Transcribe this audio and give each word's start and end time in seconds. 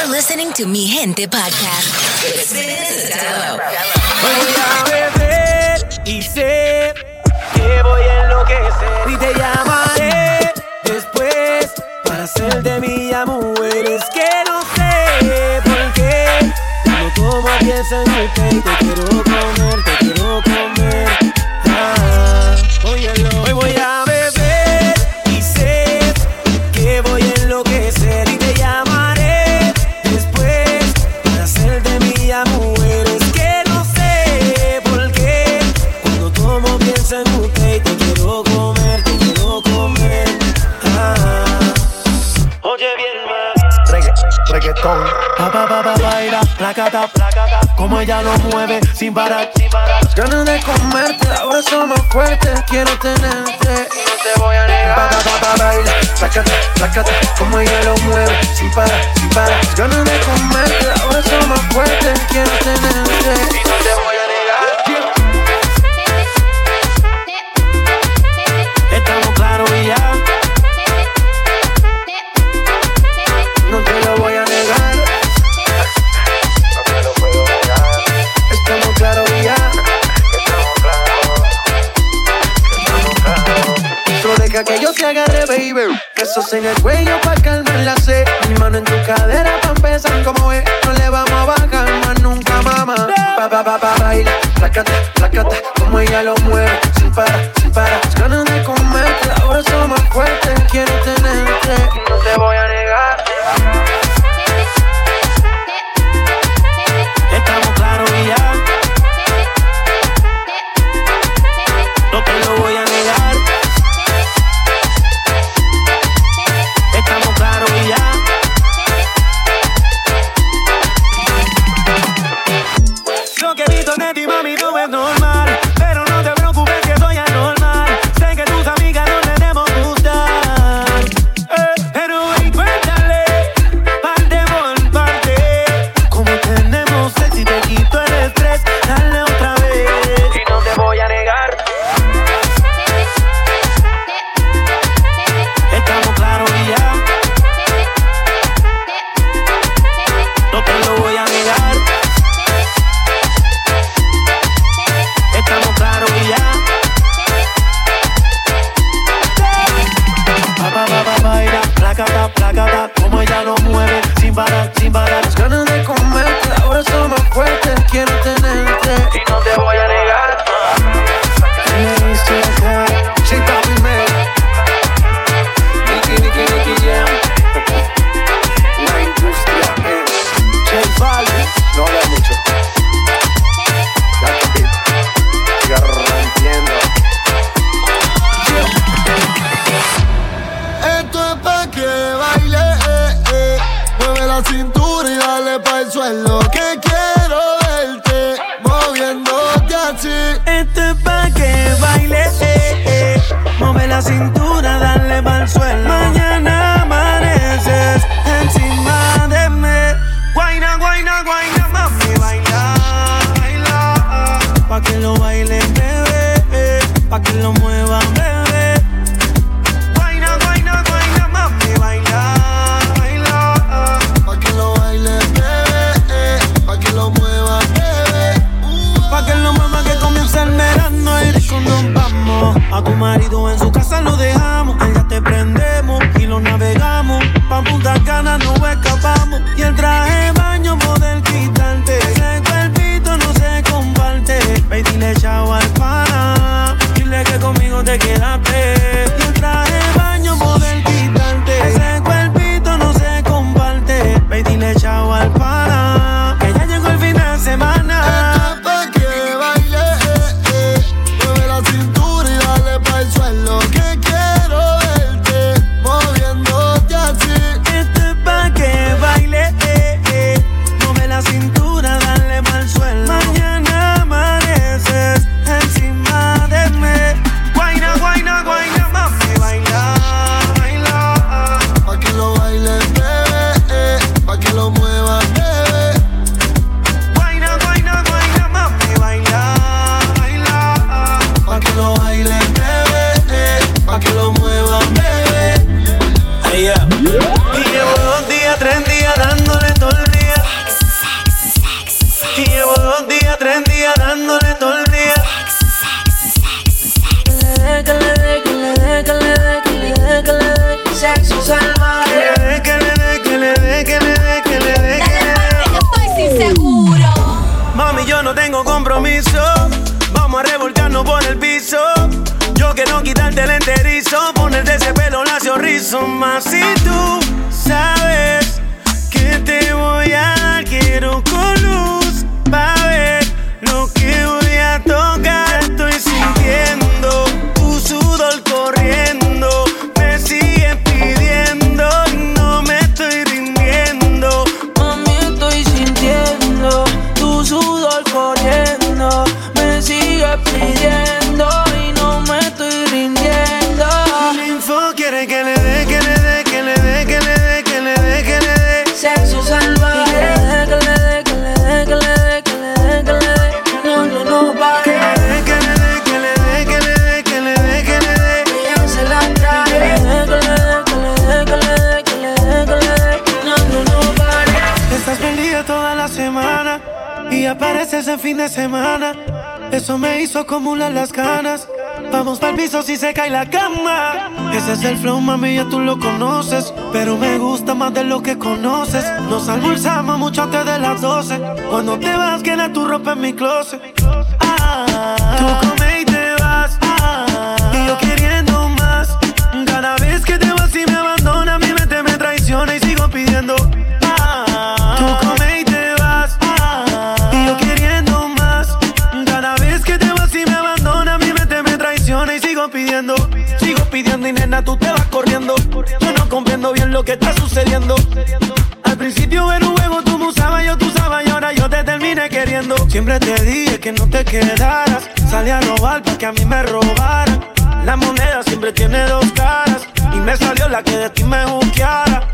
You're 0.00 0.12
listening 0.12 0.50
to 0.54 0.66
Mi 0.66 0.86
Gente 0.86 1.28
Podcast. 1.28 1.92
Voy 4.22 4.54
a 4.56 4.84
beber 4.84 5.88
y 6.06 6.22
sé 6.22 6.94
que 7.52 7.82
voy 7.82 8.00
a 8.00 8.22
enloquecer. 8.24 9.10
Y 9.10 9.16
te 9.18 9.34
llamaré 9.38 10.54
después 10.84 11.72
para 12.04 12.24
hacer 12.24 12.62
de 12.62 12.80
mi 12.80 13.12
amor. 13.12 13.58
Es 13.62 14.04
que 14.14 14.30
no 14.46 14.62
sé 14.74 15.60
por 15.64 15.92
qué. 15.92 16.50
No 16.86 17.12
como 17.14 17.58
pienso 17.58 18.00
en 18.00 18.10
el 18.14 18.32
te 18.32 18.76
quiero 18.78 19.22
comer, 19.24 19.84
te 19.84 19.96
quiero 19.98 20.42
comer. 20.42 20.69
placata, 46.56 47.08
placata. 47.08 47.60
Como 47.76 48.00
ella 48.00 48.22
lo 48.22 48.36
mueve 48.50 48.80
sin 48.94 49.14
parar, 49.14 49.50
sin 49.56 49.70
parar. 49.70 50.00
Ganas 50.14 50.44
de 50.44 50.60
comerte, 50.60 51.28
ahora 51.28 51.62
son 51.62 51.88
más 51.88 52.02
fuertes. 52.10 52.62
Quiero 52.68 52.90
tenerte 52.98 53.88
y 53.94 54.02
no 54.08 54.14
te 54.22 54.40
voy 54.40 54.56
a 54.56 54.66
negar. 54.66 55.10
baila, 55.58 55.92
placata, 56.18 56.52
placata. 56.74 57.12
Como 57.38 57.58
ella 57.58 57.82
lo 57.84 57.96
mueve 57.98 58.38
sin 58.54 58.70
parar, 58.72 59.00
sin 59.14 59.28
parar. 59.30 59.60
Ganas 59.76 60.04
de 60.04 60.20
comerte, 60.20 60.86
ahora 61.02 61.22
son 61.22 61.48
más 61.48 61.60
fuertes. 61.72 62.20
Quiero 62.28 62.50
tenerte 62.58 63.56
y 63.56 63.68
no 63.68 63.74
te 63.76 63.94
voy 63.94 63.98
a 63.98 63.98
negar. 63.98 64.09
baby. 85.72 85.98
Besos 86.16 86.52
en 86.52 86.64
el 86.64 86.74
cuello 86.82 87.20
pa' 87.22 87.34
calmar 87.42 87.80
la 87.80 87.96
sed. 87.96 88.26
Mi 88.48 88.54
mano 88.56 88.78
en 88.78 88.84
tu 88.84 88.94
cadera 89.06 89.60
pa' 89.60 89.70
empezar 89.70 90.22
como 90.22 90.52
es. 90.52 90.64
No 90.84 90.92
le 90.92 91.08
vamos 91.08 91.32
a 91.32 91.44
bajar 91.44 91.90
más 92.04 92.20
nunca, 92.20 92.62
mamá. 92.62 93.08
Pa, 93.36 93.48
pa, 93.48 93.64
pa, 93.64 93.78
pa, 93.78 93.94
baila. 93.98 94.30
Placata, 94.56 94.92
placata, 95.14 95.56
como 95.78 95.98
ella 96.00 96.22
lo 96.22 96.34
mueve. 96.44 96.80
Sin 96.98 97.12
para, 97.12 97.52
sin 97.60 97.72
para. 97.72 98.00
ganas 98.18 98.44
de 98.44 98.62
comerte, 98.64 99.30
ahora 99.40 99.62
son 99.62 99.90
más 99.90 100.02
fuertes. 100.10 100.60
Quiero 100.70 100.92
tenerte, 101.02 101.74
no 102.08 102.16
te 102.16 102.36
voy 102.36 102.56
a 102.56 102.68
negar. 102.68 103.24
Estamos 107.32 107.68
claros 107.74 108.10
y 108.10 108.26
ya. 108.28 108.39
Acumulan 380.50 380.96
las 380.96 381.12
ganas. 381.12 381.68
Vamos 382.10 382.40
para 382.40 382.50
el 382.50 382.56
piso 382.56 382.82
si 382.82 382.96
se 382.96 383.14
cae 383.14 383.30
la 383.30 383.48
cama. 383.48 384.30
Ese 384.52 384.72
es 384.72 384.82
el 384.82 384.96
flow, 384.96 385.20
mami, 385.20 385.54
ya 385.54 385.68
tú 385.68 385.78
lo 385.78 385.96
conoces. 385.96 386.74
Pero 386.92 387.16
me 387.16 387.38
gusta 387.38 387.72
más 387.76 387.94
de 387.94 388.02
lo 388.02 388.20
que 388.20 388.36
conoces. 388.36 389.04
Nos 389.28 389.48
almorzamos 389.48 390.18
mucho 390.18 390.42
antes 390.42 390.64
de 390.64 390.78
las 390.80 391.00
12. 391.00 391.40
Cuando 391.70 392.00
te 392.00 392.16
vas, 392.16 392.42
queda 392.42 392.72
tu 392.72 392.84
ropa 392.84 393.12
en 393.12 393.20
mi 393.20 393.32
closet. 393.32 393.80
Ah, 394.40 395.16
tú 395.38 395.68
come 395.68 396.00
y 396.00 396.04
te 396.04 396.32
vas. 396.40 396.76
Ah, 396.82 397.56
y 397.72 397.86
yo 397.86 398.09
nena, 414.32 414.62
tú 414.62 414.76
te 414.76 414.90
vas 414.90 415.06
corriendo. 415.06 415.54
Yo 416.00 416.12
no 416.12 416.28
comprendo 416.28 416.72
bien 416.72 416.92
lo 416.92 417.04
que 417.04 417.12
está 417.12 417.32
sucediendo. 417.34 417.94
Al 418.84 418.96
principio 418.96 419.52
era 419.52 419.66
un 419.66 419.76
juego, 419.76 420.02
tú 420.02 420.18
me 420.18 420.26
usabas, 420.26 420.64
yo 420.64 420.76
te 420.76 420.84
usaba 420.84 421.22
y 421.24 421.28
ahora 421.28 421.52
yo 421.52 421.68
te 421.68 421.82
terminé 421.84 422.28
queriendo. 422.28 422.76
Siempre 422.88 423.18
te 423.18 423.42
dije 423.44 423.80
que 423.80 423.92
no 423.92 424.08
te 424.08 424.24
quedaras. 424.24 425.08
Salí 425.28 425.50
a 425.50 425.60
robar 425.60 426.02
para 426.02 426.18
que 426.18 426.26
a 426.26 426.32
mí 426.32 426.44
me 426.44 426.62
robaran. 426.62 427.44
La 427.84 427.96
moneda 427.96 428.42
siempre 428.42 428.72
tiene 428.72 429.04
dos 429.06 429.26
caras. 429.32 429.86
Y 430.12 430.16
me 430.16 430.36
salió 430.36 430.68
la 430.68 430.82
que 430.82 430.96
de 430.96 431.10
ti 431.10 431.24
me 431.24 431.44
juzgara. 431.44 432.29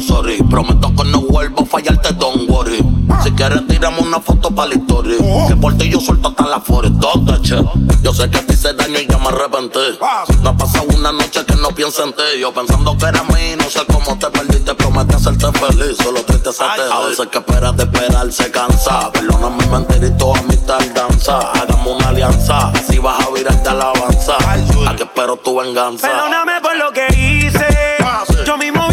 Sorry. 0.00 0.42
Prometo 0.42 0.94
que 0.94 1.04
no 1.04 1.20
vuelvo 1.22 1.62
a 1.62 1.66
fallarte, 1.66 2.12
don't 2.14 2.48
worry. 2.48 2.84
Si 3.22 3.30
quieres, 3.32 3.66
tiramos 3.66 4.00
una 4.00 4.20
foto 4.20 4.50
para 4.50 4.68
la 4.68 4.74
historia. 4.74 5.16
Que 5.48 5.56
por 5.56 5.76
ti 5.76 5.88
yo 5.90 6.00
suelto 6.00 6.28
hasta 6.28 6.46
la 6.46 6.60
foresta, 6.60 7.08
che. 7.42 7.56
Yo 8.02 8.12
sé 8.12 8.30
que 8.30 8.38
a 8.38 8.46
ti 8.46 8.54
se 8.56 8.72
daño 8.74 8.98
y 8.98 9.06
ya 9.06 9.18
me 9.18 9.28
arrepenté. 9.28 9.98
No 10.42 10.50
ha 10.50 10.56
pasado 10.56 10.86
una 10.96 11.12
noche 11.12 11.44
que 11.44 11.56
no 11.56 11.68
piense 11.68 12.02
en 12.02 12.12
ti. 12.12 12.22
Yo 12.40 12.52
pensando 12.52 12.96
que 12.96 13.06
era 13.06 13.22
mí, 13.24 13.56
no 13.58 13.64
sé 13.64 13.80
cómo 13.86 14.18
te 14.18 14.26
perdiste. 14.30 14.74
Prometí 14.74 15.14
hacerte 15.14 15.52
feliz, 15.52 15.96
solo 16.02 16.22
triste 16.22 16.48
hacerte. 16.48 16.82
A 16.92 17.00
veces 17.06 17.26
que 17.28 17.38
esperas 17.38 17.76
de 17.76 17.84
esperar 17.84 18.32
se 18.32 18.50
cansa. 18.50 19.12
Perdona 19.12 19.50
mi 19.50 19.66
mentirito, 19.66 20.34
a 20.34 20.42
mi 20.42 20.56
tardanza. 20.56 21.52
Hagamos 21.52 21.96
una 21.96 22.08
alianza, 22.08 22.70
así 22.70 22.98
vas 22.98 23.24
a 23.24 23.30
virarte 23.30 23.68
alabanza. 23.68 24.36
A 24.86 24.96
que 24.96 25.02
espero 25.02 25.36
tu 25.36 25.56
venganza. 25.56 26.08
Perdóname 26.08 26.60
por 26.60 26.76
lo 26.76 26.92
que 26.92 27.06
hice. 27.14 27.66
Yo 28.46 28.56
mismo 28.58 28.86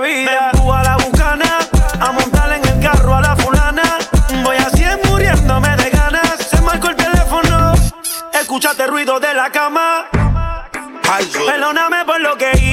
vida. 0.00 0.50
Me 0.52 0.72
a 0.72 0.82
la 0.82 0.96
bucana, 0.96 1.58
a 2.00 2.12
montar 2.12 2.52
en 2.52 2.66
el 2.68 2.80
carro 2.80 3.14
a 3.14 3.20
la 3.20 3.36
fulana. 3.36 3.98
Voy 4.44 4.56
así 4.56 4.84
muriéndome 5.04 5.76
de 5.76 5.90
ganas. 5.90 6.36
Se 6.50 6.60
marcó 6.60 6.88
el 6.88 6.96
teléfono, 6.96 7.74
escúchate 8.32 8.84
el 8.84 8.90
ruido 8.90 9.18
de 9.20 9.34
la 9.34 9.50
cama. 9.50 10.06
Perdóname 11.46 12.04
por 12.04 12.20
lo 12.20 12.36
que 12.36 12.50
hice. 12.52 12.67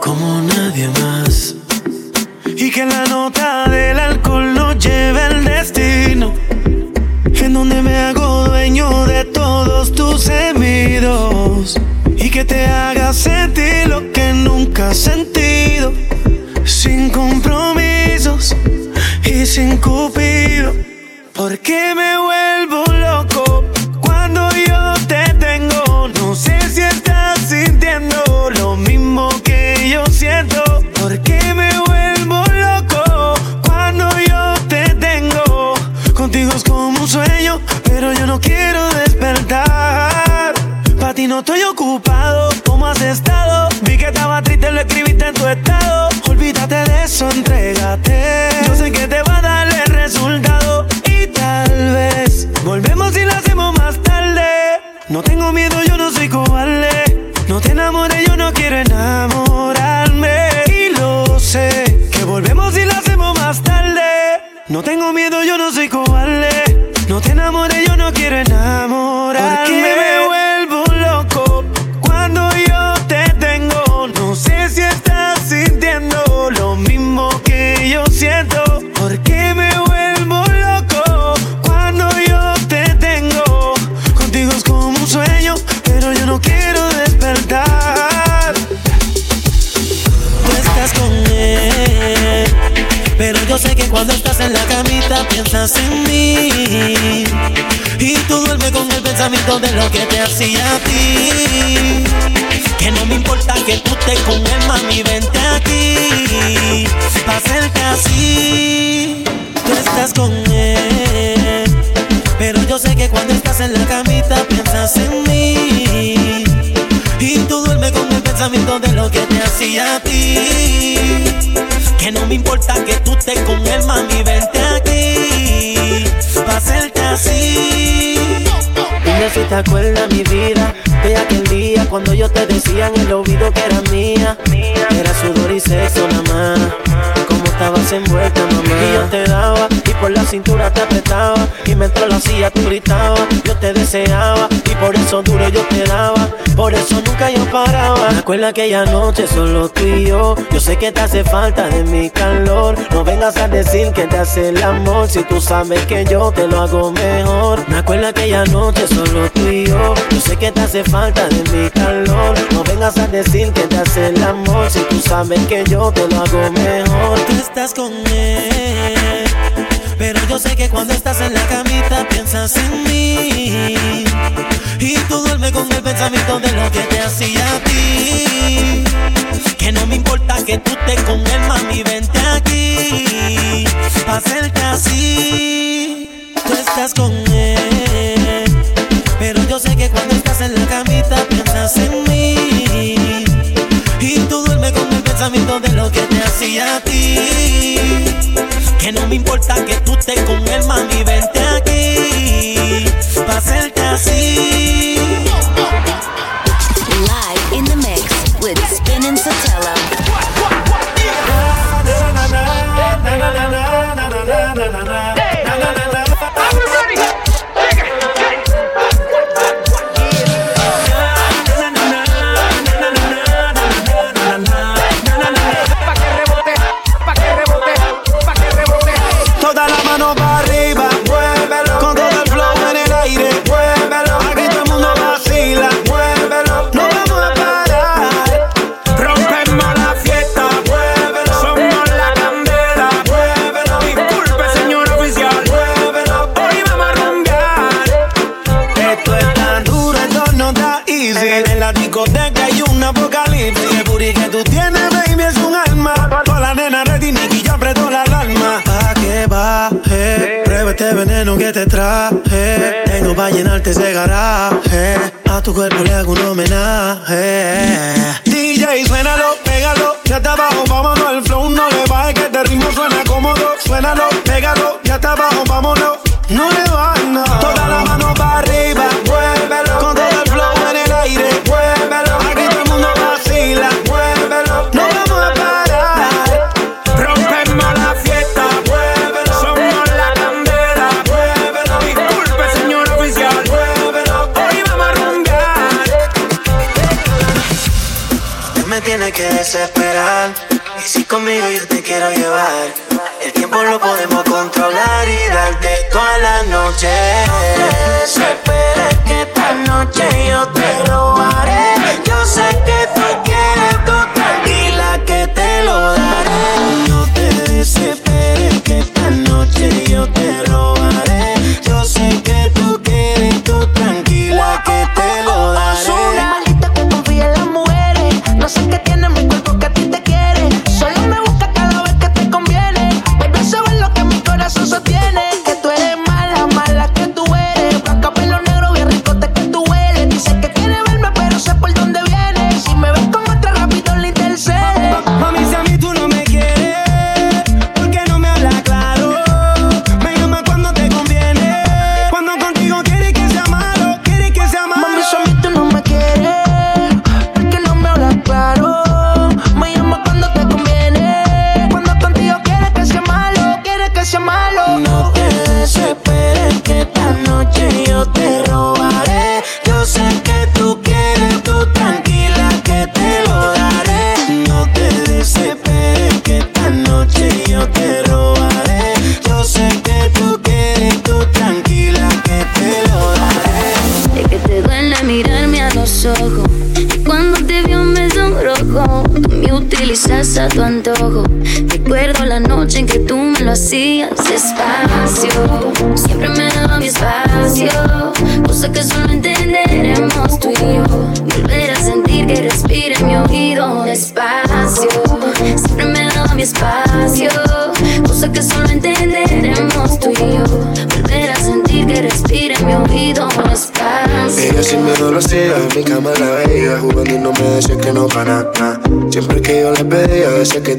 Como 0.00 0.40
nadie 0.40 0.88
más. 1.00 1.54
Y 2.46 2.70
que 2.70 2.84
la 2.84 3.04
nota 3.06 3.68
del 3.68 3.98
alcohol 3.98 4.54
nos 4.54 4.78
lleve 4.78 5.20
al 5.20 5.44
destino, 5.44 6.32
en 7.24 7.52
donde 7.52 7.82
me 7.82 7.96
hago 7.96 8.46
dueño 8.46 9.06
de 9.06 9.24
todos 9.26 9.92
tus 9.92 10.28
gemidos. 10.28 11.78
Y 12.16 12.30
que 12.30 12.44
te 12.44 12.66
haga 12.66 13.12
sentir 13.12 13.86
lo 13.88 14.10
que 14.12 14.32
nunca 14.32 14.90
has 14.90 14.98
sentido, 14.98 15.92
sin 16.64 17.10
compromisos 17.10 18.56
y 19.24 19.46
sin 19.46 19.76
cupido. 19.76 20.72
Porque 21.34 21.94
me 21.94 22.18
vuelvo 22.18 22.84
loco 22.92 23.29
no 41.30 41.38
estoy 41.38 41.62
ocupado, 41.62 42.50
¿cómo 42.66 42.88
has 42.88 43.00
estado? 43.00 43.68
Vi 43.82 43.96
que 43.96 44.06
estaba 44.06 44.42
triste, 44.42 44.72
lo 44.72 44.80
escribiste 44.80 45.28
en 45.28 45.34
tu 45.34 45.46
estado. 45.46 46.08
Olvídate 46.28 46.74
de 46.74 47.04
eso, 47.04 47.30
entrégate. 47.30 48.48
Yo 48.66 48.74
sé 48.74 48.90
que 48.90 49.06
te 49.06 49.22
va 49.22 49.38
a 49.38 49.40
dar 49.40 49.68
el 49.68 49.86
resultado 49.94 50.88
tal 51.32 51.94
vez 51.94 52.48
volvemos 52.64 53.16
y 53.16 53.24
lo 53.24 53.32
hacemos 53.32 53.78
más 53.78 54.02
tarde. 54.02 54.42
No 55.08 55.22
tengo 55.22 55.52
miedo, 55.52 55.76
yo 55.84 55.96
no 55.96 56.10
soy 56.10 56.28
cobarde. 56.28 57.32
No 57.46 57.60
te 57.60 57.70
enamores, 57.70 58.26
yo 58.26 58.36
no 58.36 58.52
quiero 58.52 58.78
enamorarme. 58.78 60.48
Y 60.66 60.88
lo 60.98 61.38
sé, 61.38 62.08
que 62.10 62.24
volvemos 62.24 62.76
y 62.76 62.84
lo 62.84 62.92
hacemos 62.92 63.38
más 63.38 63.62
tarde. 63.62 64.00
No 64.66 64.82
tengo 64.82 65.12
miedo, 65.12 65.44
yo 65.44 65.56
no 65.56 65.70
soy 65.70 65.88
cobarde. 65.88 66.50
No 67.08 67.20
te 67.20 67.30
enamores, 67.30 67.86
yo 67.86 67.96
no 67.96 68.12
quiero 68.12 68.36
enamorarme. 68.36 69.79
En 94.42 94.52
la 94.52 94.64
camita 94.66 95.26
piensas 95.28 95.76
en 95.76 96.02
mí. 96.04 97.24
Y 97.98 98.14
tú 98.28 98.38
duermes 98.44 98.70
con 98.70 98.90
el 98.90 99.02
pensamiento 99.02 99.58
de 99.58 99.72
lo 99.72 99.90
que 99.90 100.00
te 100.06 100.20
hacía 100.20 100.76
a 100.76 100.78
ti. 100.80 102.04
Que 102.78 102.90
no 102.90 103.04
me 103.06 103.16
importa 103.16 103.54
que 103.66 103.78
tú 103.78 103.92
estés 103.98 104.18
con 104.20 104.34
él, 104.34 104.66
mami, 104.66 105.02
vente 105.02 105.38
aquí. 105.38 106.86
Pa' 107.26 107.36
hacerte 107.36 107.80
así, 107.82 109.24
tú 109.66 109.72
estás 109.72 110.14
con 110.14 110.32
él. 110.50 111.64
Pero 112.38 112.62
yo 112.66 112.78
sé 112.78 112.96
que 112.96 113.08
cuando 113.08 113.34
estás 113.34 113.60
en 113.60 113.74
la 113.74 113.84
camita 113.86 114.44
piensas 114.48 114.96
en 114.96 115.22
mí. 115.24 116.44
Y 117.18 117.38
tú 117.48 117.64
duermes 117.64 117.92
con 117.92 118.10
el 118.12 118.22
pensamiento 118.22 118.80
de 118.80 118.92
lo 118.92 119.10
que 119.10 119.20
te 119.20 119.42
hacía 119.42 119.96
a 119.96 120.00
ti. 120.00 121.09
No 122.12 122.26
me 122.26 122.34
importa 122.34 122.74
que 122.84 122.96
tú 122.96 123.12
estés 123.12 123.38
con 123.40 123.64
él, 123.66 123.84
mami, 123.86 124.22
vente 124.24 124.60
aquí. 124.76 126.04
Pa' 126.44 126.56
hacerte 126.56 127.00
así. 127.02 128.16
Dime 129.04 129.30
si 129.32 129.40
te 129.40 129.54
acuerdas 129.54 130.08
mi 130.10 130.22
vida 130.24 130.74
de 131.04 131.16
aquel 131.16 131.44
día 131.46 131.86
cuando 131.88 132.12
yo 132.12 132.28
te 132.28 132.46
decía 132.46 132.88
en 132.88 133.00
el 133.02 133.12
oído 133.12 133.52
que 133.52 133.60
era 133.60 133.80
mía. 133.92 134.36
Era 134.90 135.14
sudor 135.14 135.52
y 135.52 135.60
sexo 135.60 136.08
nada 136.08 136.22
más. 136.22 137.19
Estabas 137.60 137.92
envuelta, 137.92 138.40
mamá. 138.46 138.62
Y 138.62 138.94
yo 138.94 139.02
te 139.10 139.24
daba 139.24 139.68
y 139.84 139.90
por 140.00 140.10
la 140.10 140.24
cintura 140.24 140.72
te 140.72 140.80
apretaba. 140.80 141.36
Y 141.66 141.74
mientras 141.74 142.08
lo 142.08 142.14
hacía 142.14 142.50
tú 142.50 142.62
gritabas. 142.64 143.20
Yo 143.44 143.54
te 143.56 143.74
deseaba 143.74 144.48
y 144.64 144.74
por 144.76 144.96
eso 144.96 145.22
duro 145.22 145.46
yo 145.50 145.60
te 145.66 145.84
daba. 145.84 146.26
Por 146.56 146.72
eso 146.72 146.94
nunca 147.04 147.30
yo 147.30 147.44
paraba. 147.50 148.12
Me 148.12 148.18
acuerdo 148.20 148.46
aquella 148.46 148.86
noche 148.86 149.26
solo 149.26 149.68
tú 149.68 149.84
y 149.84 150.06
yo. 150.06 150.36
Yo 150.50 150.58
sé 150.58 150.78
que 150.78 150.90
te 150.90 151.02
hace 151.02 151.22
falta 151.22 151.68
de 151.68 151.84
mi 151.84 152.08
calor. 152.08 152.76
No 152.92 153.04
vengas 153.04 153.36
a 153.36 153.46
decir 153.46 153.92
que 153.92 154.06
te 154.06 154.16
hace 154.16 154.48
el 154.48 154.62
amor 154.62 155.10
si 155.10 155.22
tú 155.24 155.38
sabes 155.38 155.84
que 155.84 156.06
yo 156.06 156.32
te 156.32 156.46
lo 156.46 156.62
hago 156.62 156.92
mejor. 156.92 157.62
Me 157.68 157.76
acuerdo 157.76 158.08
aquella 158.08 158.42
noche 158.46 158.86
solo 158.88 159.30
tú 159.32 159.46
y 159.48 159.66
yo. 159.66 159.94
Yo 160.10 160.20
sé 160.20 160.34
que 160.38 160.50
te 160.50 160.62
hace 160.62 160.82
falta 160.82 161.28
de 161.28 161.42
mi 161.50 161.68
calor. 161.68 162.34
No 162.52 162.64
vengas 162.64 162.96
a 162.96 163.06
decir 163.06 163.52
que 163.52 163.62
te 163.62 163.76
hace 163.76 164.06
el 164.06 164.22
amor 164.22 164.70
si 164.70 164.80
tú 164.84 164.98
sabes 164.98 165.40
que 165.46 165.62
yo 165.64 165.92
te 165.92 166.08
lo 166.08 166.22
hago 166.22 166.50
mejor. 166.52 167.18
Estás 167.50 167.74
con 167.74 167.92
él. 168.12 169.24
Pero 169.98 170.20
yo 170.28 170.38
sé 170.38 170.54
que 170.54 170.68
cuando 170.68 170.94
estás 170.94 171.20
en 171.20 171.34
la 171.34 171.44
camita 171.48 172.06
piensas 172.08 172.56
en 172.56 172.84
mí. 172.84 173.74
Y 174.78 174.94
tú 175.08 175.16
duermes 175.16 175.50
con 175.50 175.70
el 175.72 175.82
pensamiento 175.82 176.38
de 176.38 176.52
lo 176.52 176.70
que 176.70 176.78
te 176.82 177.00
hacía 177.00 177.44
a 177.44 177.58
ti. 177.64 178.84
Que 179.58 179.72
no 179.72 179.84
me 179.88 179.96
importa 179.96 180.36
que 180.46 180.58
tú 180.58 180.70
estés 180.70 181.02
con 181.02 181.18
él, 181.18 181.40
mami, 181.48 181.82
vente 181.82 182.20
aquí. 182.20 183.64
Pa' 184.06 184.18
hacerte 184.18 184.62
así. 184.62 186.08
Tú 186.46 186.52
estás 186.52 186.94
con 186.94 187.12
él. 187.32 188.44
Pero 189.18 189.42
yo 189.48 189.58
sé 189.58 189.74
que 189.76 189.90
cuando 189.90 190.14
estás 190.14 190.40
en 190.40 190.54
la 190.54 190.66
camita 190.66 191.16
piensas 191.28 191.76
en 191.78 192.04
mí. 192.04 192.19
Pensamiento 195.20 195.60
de 195.60 195.68
lo 195.76 195.92
que 195.92 196.00
te 196.00 196.22
hacía 196.22 196.76
a 196.76 196.80
ti. 196.80 197.76
Que 198.78 198.90
no 198.90 199.06
me 199.06 199.16
importa 199.16 199.62
que 199.66 199.76
tú 199.80 199.92
estés 199.92 200.18
con 200.22 200.48
él, 200.48 200.64
mami, 200.66 201.04
vente 201.04 201.40
aquí. 201.58 202.86
Pa' 203.26 203.36
hacerte 203.36 203.82
así. 203.82 204.96
Live 206.88 207.39
ese 263.70 263.92
garaje. 263.92 264.96
A 265.30 265.40
tu 265.42 265.54
cuerpo 265.54 265.82
le 265.84 265.94
hago 265.94 266.12
un 266.12 266.22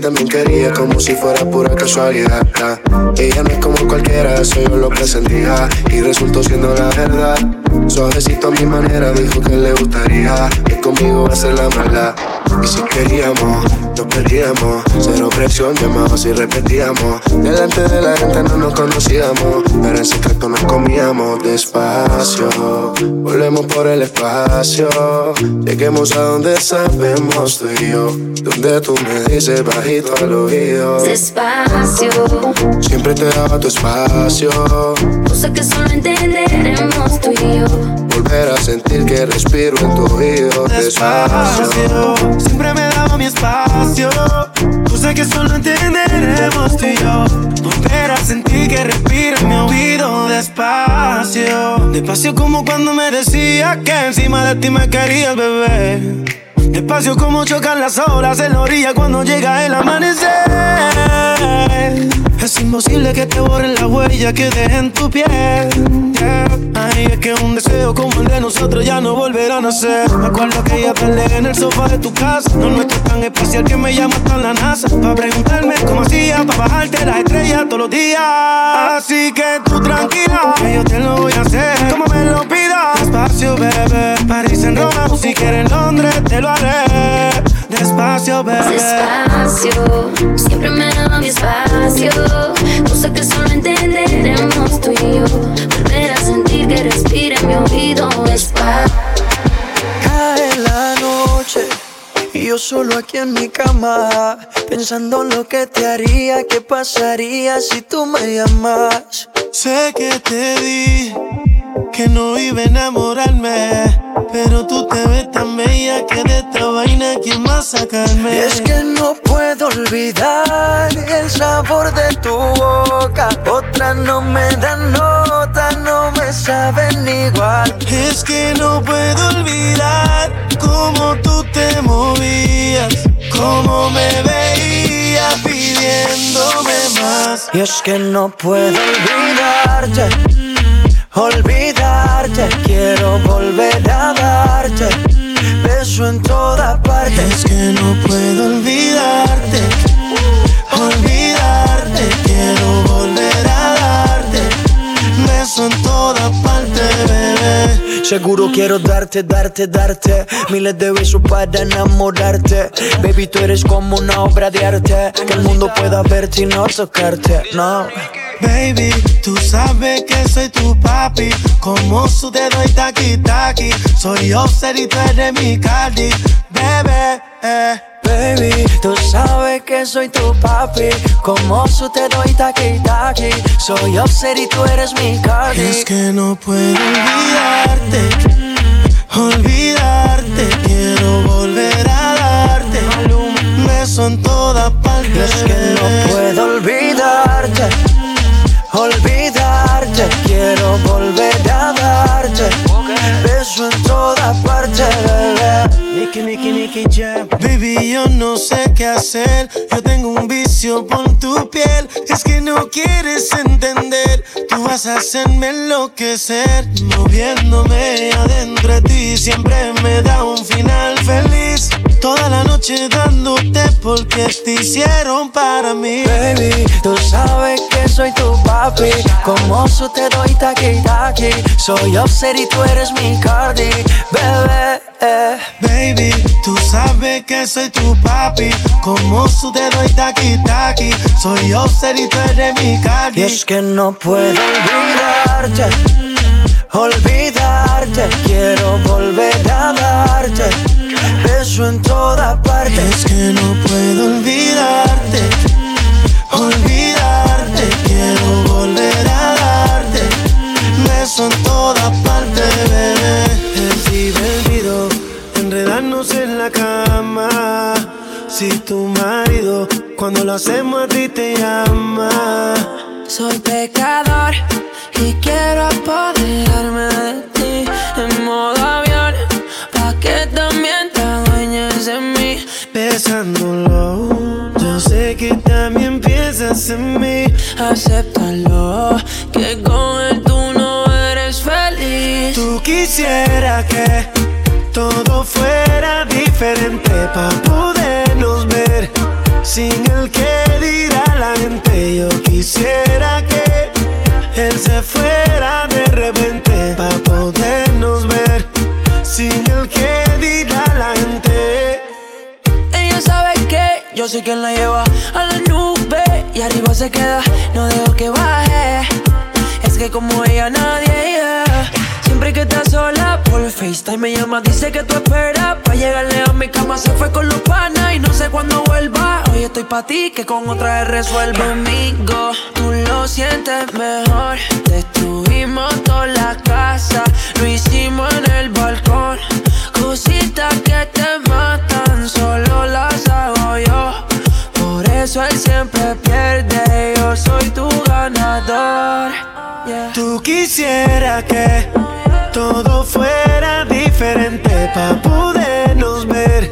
también 0.01 0.27
quería 0.27 0.73
Como 0.73 0.99
si 0.99 1.15
fuera 1.15 1.45
pura 1.45 1.73
casualidad. 1.75 2.45
Ella 3.17 3.43
no 3.43 3.49
es 3.49 3.57
como 3.59 3.87
cualquiera, 3.87 4.43
soy 4.43 4.65
yo 4.65 4.75
lo 4.75 4.89
que 4.89 5.05
sentía 5.05 5.69
Y 5.91 6.01
resultó 6.01 6.43
siendo 6.43 6.73
la 6.73 6.89
verdad. 6.89 7.37
Suavecito 7.87 8.47
a 8.47 8.51
mi 8.51 8.65
manera, 8.65 9.11
dijo 9.13 9.39
que 9.41 9.55
le 9.55 9.71
gustaría. 9.73 10.49
Que 10.65 10.79
conmigo 10.81 11.27
va 11.27 11.33
a 11.33 11.35
ser 11.35 11.53
la 11.53 11.69
mala 11.69 12.15
Y 12.63 12.67
si 12.67 12.81
queríamos, 12.83 13.65
nos 13.97 14.07
perdíamos 14.07 14.83
Cero 14.99 15.29
presión, 15.29 15.73
llamados 15.75 16.25
y 16.25 16.33
repetíamos. 16.33 17.21
Delante 17.31 17.81
de 17.81 18.01
la 18.01 18.15
gente 18.15 18.43
no 18.43 18.57
nos 18.57 18.73
conocíamos 18.73 19.63
Pero 19.81 19.97
en 19.97 20.05
secreto 20.05 20.49
nos 20.49 20.59
comíamos 20.61 21.41
despacio. 21.43 22.49
Volvemos 22.99 23.65
por 23.67 23.87
el 23.87 24.01
espacio. 24.03 24.89
Lleguemos 25.63 26.11
a 26.13 26.21
donde 26.21 26.59
sabemos 26.59 27.59
tú 27.59 27.67
y 27.79 27.91
yo 27.91 28.11
Donde 28.43 28.81
tú 28.81 28.95
me 29.03 29.33
dices 29.33 29.63
bajito 29.63 30.13
al 30.21 30.33
oído. 30.33 31.01
Despacio, 31.01 32.09
Siempre 32.81 33.13
te 33.13 33.25
daba 33.25 33.59
tu 33.59 33.67
espacio. 33.67 34.49
Cosa 35.27 35.51
que 35.53 35.63
solo 35.63 35.89
entenderemos 35.89 37.19
tú 37.21 37.31
y 37.31 37.59
yo. 37.59 38.10
Volver 38.21 38.49
a 38.49 38.57
sentir 38.57 39.03
que 39.05 39.25
respiro 39.25 39.75
en 39.79 39.95
tu 39.95 40.05
oído 40.13 40.67
despacio 40.67 41.65
siempre 42.37 42.71
me 42.71 42.81
daba 42.81 43.17
mi 43.17 43.25
espacio. 43.25 44.11
Sé 44.95 45.15
que 45.15 45.25
solo 45.25 45.55
entenderemos 45.55 46.77
tú 46.77 46.85
y 46.85 46.95
yo. 46.97 47.25
Volver 47.63 48.11
a 48.11 48.17
sentir 48.17 48.67
que 48.67 48.83
respira 48.83 49.39
en 49.39 49.49
mi 49.49 49.55
oído 49.55 50.27
despacio. 50.27 51.89
Despacio 51.91 52.35
como 52.35 52.63
cuando 52.63 52.93
me 52.93 53.09
decía 53.09 53.79
que 53.83 54.05
encima 54.05 54.45
de 54.45 54.55
ti 54.61 54.69
me 54.69 54.87
querías, 54.87 55.35
bebé. 55.35 56.23
Despacio 56.57 57.17
como 57.17 57.43
chocan 57.43 57.79
las 57.79 57.97
olas 57.97 58.39
en 58.39 58.53
la 58.53 58.61
orilla 58.61 58.93
cuando 58.93 59.23
llega 59.23 59.65
el 59.65 59.73
amanecer. 59.73 60.29
Es 62.41 62.59
imposible 62.59 63.13
que 63.13 63.27
te 63.27 63.39
borren 63.39 63.75
la 63.75 63.85
huella 63.85 64.33
que 64.33 64.49
deje 64.49 64.77
en 64.77 64.91
tu 64.91 65.09
piel. 65.11 65.25
yeah. 66.13 66.47
Ay, 66.73 67.05
es 67.05 67.19
que 67.19 67.35
un 67.35 67.53
deseo 67.53 67.93
como 67.93 68.19
el 68.21 68.27
de 68.27 68.41
nosotros 68.41 68.83
ya 68.83 68.99
no 68.99 69.13
volverá 69.13 69.57
a 69.57 69.61
nacer. 69.61 70.09
Me 70.17 70.25
acuerdo 70.25 70.63
que 70.63 70.79
ella 70.79 70.93
tarde 70.93 71.23
en 71.37 71.45
el 71.45 71.55
sofá 71.55 71.87
de 71.87 71.99
tu 71.99 72.11
casa. 72.11 72.49
No 72.55 72.71
nuestro 72.71 72.97
es 72.97 73.03
tan 73.03 73.23
especial 73.23 73.63
que 73.63 73.77
me 73.77 73.93
llama 73.93 74.15
hasta 74.15 74.37
la 74.37 74.53
NASA. 74.53 74.87
Para 74.89 75.13
preguntarme 75.13 75.75
cómo 75.85 76.01
hacía, 76.01 76.43
para 76.43 76.57
bajarte 76.57 77.05
las 77.05 77.17
estrellas 77.17 77.65
todos 77.65 77.79
los 77.81 77.89
días. 77.91 78.21
Así 78.21 79.31
que 79.33 79.61
tú 79.63 79.79
tranquila, 79.79 80.55
que 80.57 80.73
yo 80.73 80.83
te 80.83 80.99
lo 80.99 81.17
voy 81.17 81.33
a 81.33 81.41
hacer. 81.41 81.77
Como 81.91 82.05
me 82.05 82.25
lo 82.25 82.41
pidas. 82.47 83.01
Despacio, 83.01 83.55
bebé. 83.55 84.15
París 84.27 84.63
en 84.63 84.75
Roma, 84.77 85.05
o 85.11 85.15
si 85.15 85.33
quieres 85.35 85.65
en 85.65 85.71
Londres, 85.71 86.15
te 86.27 86.41
lo 86.41 86.49
haré. 86.49 87.60
Despacio, 87.71 88.43
bebé. 88.43 88.69
Despacio, 88.69 90.11
siempre 90.35 90.69
me 90.69 90.93
daba 90.93 91.19
mi 91.19 91.27
espacio. 91.27 92.11
Cosa 92.87 93.13
que 93.13 93.23
solo 93.23 93.49
entenderemos 93.49 94.81
tú 94.81 94.91
y 94.91 95.15
yo. 95.15 95.25
Volver 95.25 96.11
a 96.11 96.17
sentir 96.17 96.67
que 96.67 96.83
respira 96.83 97.39
en 97.39 97.47
mi 97.47 97.55
oído 97.55 98.09
despacio. 98.25 98.93
Cae 100.03 100.57
la 100.59 100.95
noche 100.99 101.61
y 102.33 102.47
yo 102.47 102.57
solo 102.57 102.97
aquí 102.97 103.17
en 103.17 103.31
mi 103.33 103.47
cama 103.47 104.37
pensando 104.69 105.23
en 105.23 105.29
lo 105.29 105.47
que 105.47 105.65
te 105.65 105.87
haría, 105.87 106.43
qué 106.43 106.59
pasaría 106.59 107.61
si 107.61 107.81
tú 107.81 108.05
me 108.05 108.35
llamas. 108.35 109.29
Sé 109.51 109.93
que 109.95 110.19
te 110.19 110.59
di 110.59 111.13
que 111.91 112.07
no 112.07 112.37
iba 112.37 112.61
a 112.61 112.65
enamorarme, 112.65 113.99
pero 114.31 114.65
tú 114.65 114.87
te 114.87 115.05
ves 115.07 115.29
tan 115.31 115.57
bella 115.57 116.05
que 116.07 116.23
de 116.23 116.39
esta 116.39 116.65
vaina 116.67 117.15
quién 117.21 117.41
más 117.43 117.65
sacarme. 117.65 118.35
Y 118.35 118.37
es 118.39 118.61
que 118.61 118.83
no 118.83 119.13
puedo 119.15 119.67
olvidar 119.67 120.89
el 120.95 121.29
sabor 121.29 121.93
de 121.93 122.15
tu 122.17 122.33
boca. 122.33 123.29
Otras 123.49 123.95
no 123.97 124.21
me 124.21 124.55
dan 124.57 124.95
otra 124.95 125.71
no 125.83 126.11
me 126.11 126.31
saben 126.31 127.07
igual. 127.07 127.75
Es 127.89 128.23
que 128.23 128.53
no 128.57 128.81
puedo 128.81 129.27
olvidar 129.29 130.31
cómo 130.59 131.15
tú 131.23 131.43
te 131.51 131.81
movías, 131.81 132.93
cómo 133.35 133.89
me 133.89 134.09
veías 134.23 135.35
pidiéndome 135.43 137.01
más. 137.01 137.49
Y 137.53 137.59
es 137.59 137.81
que 137.81 137.99
no 137.99 138.29
puedo 138.29 138.77
olvidarte, 138.79 140.09
olvidarte, 141.13 141.60
no 147.73 147.95
puedo 148.07 148.45
olvidarte, 148.47 149.59
olvidarte, 150.71 152.09
quiero 152.23 152.83
volver 152.83 153.47
a 153.47 153.75
darte. 153.79 154.39
Beso 155.27 155.67
en 155.67 155.81
toda 155.83 156.31
parte, 156.43 156.81
bebé. 157.07 158.05
Seguro 158.05 158.51
quiero 158.53 158.79
darte, 158.79 159.23
darte, 159.23 159.67
darte 159.67 160.25
Miles 160.49 160.77
de 160.77 160.91
besos 160.91 161.21
para 161.21 161.61
enamorarte 161.61 162.69
Baby, 163.01 163.27
tú 163.27 163.39
eres 163.39 163.63
como 163.63 163.95
una 163.95 164.23
obra 164.23 164.51
de 164.51 164.65
arte 164.65 165.13
Que 165.25 165.33
el 165.33 165.39
mundo 165.41 165.71
pueda 165.73 166.01
verte 166.01 166.41
y 166.41 166.45
no 166.45 166.65
tocarte, 166.65 167.43
no 167.53 167.87
Baby, 168.41 168.91
tú 169.23 169.35
sabes 169.37 170.03
que 170.03 170.27
soy 170.27 170.49
tu 170.49 170.79
papi. 170.79 171.29
Como 171.59 172.07
su 172.07 172.31
dedo 172.31 172.63
y 172.65 172.69
taqui 172.69 173.17
taqui. 173.17 173.69
Soy 173.97 174.29
yo, 174.29 174.45
y 174.75 174.87
tú 174.87 174.97
eres 175.09 175.33
mi 175.33 175.59
Cardi. 175.59 176.09
Bebé, 176.49 177.21
eh. 177.43 177.81
Baby, 178.03 178.65
tú 178.81 178.95
sabes 179.11 179.61
que 179.61 179.85
soy 179.85 180.09
tu 180.09 180.33
papi. 180.41 180.89
Como 181.23 181.67
su 181.67 181.89
te 181.91 182.09
doy 182.09 182.33
taqui 182.33 182.79
taqui. 182.83 183.29
Soy 183.59 183.97
Offset 183.97 184.37
y 184.37 184.47
tú 184.47 184.63
eres 184.65 184.93
mi 184.93 185.19
Cardi. 185.21 185.61
Es 185.61 185.85
que 185.85 186.11
no 186.11 186.35
puedo 186.35 186.75
olvidarte. 186.75 188.09
Olvidarte. 189.15 190.49
Quiero 190.65 191.23
volver 191.23 191.89
a 191.89 192.15
darte. 192.15 192.79
Beso 193.67 194.07
en 194.07 194.21
toda 194.21 194.71
parte 194.81 195.23
Es 195.23 195.43
que 195.43 195.75
no 195.75 196.11
puedo 196.11 196.43
olvidarte 196.55 197.90
Olvidarte 198.73 200.07
Quiero 200.25 200.77
volver 200.79 201.51
a 201.51 201.73
darte 201.73 202.49
Beso 203.23 203.69
en 203.69 203.83
toda 203.83 204.33
parte, 204.43 204.83
Nicky, 205.93 206.23
Nicky, 206.23 206.51
Nicky 206.51 206.83
Jam. 206.89 207.27
Baby, 207.39 207.91
yo 207.91 208.05
no 208.07 208.37
sé 208.37 208.71
qué 208.75 208.87
hacer. 208.87 209.49
Yo 209.71 209.81
tengo 209.83 210.09
un 210.09 210.27
vicio 210.27 210.85
por 210.87 211.07
tu 211.19 211.49
piel. 211.49 211.87
Es 212.07 212.23
que 212.23 212.41
no 212.41 212.69
quieres 212.69 213.31
entender. 213.33 214.23
Tú 214.49 214.63
vas 214.63 214.85
a 214.85 214.97
hacerme 214.97 215.49
enloquecer. 215.49 216.67
Moviéndome 216.97 218.11
adentro 218.13 218.73
de 218.73 218.81
ti. 218.81 219.17
Siempre 219.17 219.73
me 219.83 220.01
da 220.01 220.23
un 220.23 220.43
final 220.43 220.97
feliz. 220.99 221.69
Toda 222.01 222.29
la 222.29 222.43
noche 222.43 222.89
dándote 222.89 223.61
porque 223.83 224.25
te 224.43 224.53
hicieron 224.55 225.31
para 225.31 225.75
mí. 225.75 226.03
Baby, 226.03 226.65
tú 226.81 226.97
sabes 226.97 227.61
que 227.69 227.87
soy 227.87 228.11
tu 228.15 228.41
papi. 228.43 228.89
Como 229.23 229.67
su 229.67 229.87
te 229.89 230.09
doy 230.09 230.33
taqui 230.35 230.81
taqui. 230.83 231.29
Soy 231.57 231.95
Offset 231.97 232.37
y 232.39 232.47
tú 232.49 232.63
eres 232.63 232.91
mi 232.93 233.19
Cardi, 233.19 233.69
bebé. 234.11 234.81
eh. 235.01 235.37
Baby, 235.61 236.11
tú 236.43 236.57
sabes 236.57 237.23
que 237.25 237.45
soy 237.45 237.69
tu 237.69 237.95
papi. 238.01 238.49
Como 238.81 239.27
su 239.27 239.51
dedo 239.51 239.85
y 239.85 239.89
taqui 239.93 240.39
taqui. 240.43 240.91
Soy 241.21 241.49
yo, 241.49 241.65
y 241.95 242.07
tú 242.09 242.17
eres 242.31 242.55
mi 242.63 242.81
Cardi. 242.81 243.21
Y 243.21 243.23
es 243.25 243.45
que 243.45 243.61
no 243.61 243.91
puedo 243.91 244.41
olvidarte, 244.41 245.69
olvidarte. 246.73 248.09
Quiero 248.25 248.79
volver 248.79 249.51
a 249.51 249.73
darte 249.73 250.49
beso 251.23 251.67
en 251.67 251.81
toda 251.81 252.41
parte. 252.41 252.75
Es 252.89 253.05
que 253.05 253.33
no 253.33 253.53
puedo 253.67 254.00
diferente 297.13 297.50
pa' 329.71 329.83
ti 329.83 330.11
que 330.13 330.25
con 330.25 330.49
otra 330.49 330.79
vez 330.79 330.87
resuelvo 330.89 331.45
Conmigo 331.45 332.31
tú 332.53 332.73
lo 332.87 333.07
sientes 333.07 333.73
mejor. 333.73 334.37
Destruimos 334.65 335.71
toda 335.83 336.07
la 336.07 336.35
casa 336.43 337.03
Lo 337.39 337.47
hicimos 337.47 338.13
en 338.15 338.31
el 338.31 338.49
balcón. 338.49 339.17
Cositas 339.71 340.53
que 340.67 340.79
te 340.97 341.09
matan 341.29 342.09
Solo 342.09 342.65
las 342.65 343.07
hago 343.07 343.59
yo. 343.59 343.81
Por 344.61 344.85
eso 344.89 345.23
él 345.23 345.37
siempre 345.37 345.95
pierde 346.03 346.93
Yo 346.97 347.15
soy 347.15 347.49
tu 347.51 347.69
ganador. 347.85 349.11
Yeah. 349.67 349.91
Tú 349.93 350.21
quisieras 350.21 351.23
que 351.23 351.69
todo 352.33 352.83
fuera 352.83 353.63
diferente 353.63 354.69
para 354.73 355.01
podernos 355.01 356.05
ver 356.07 356.51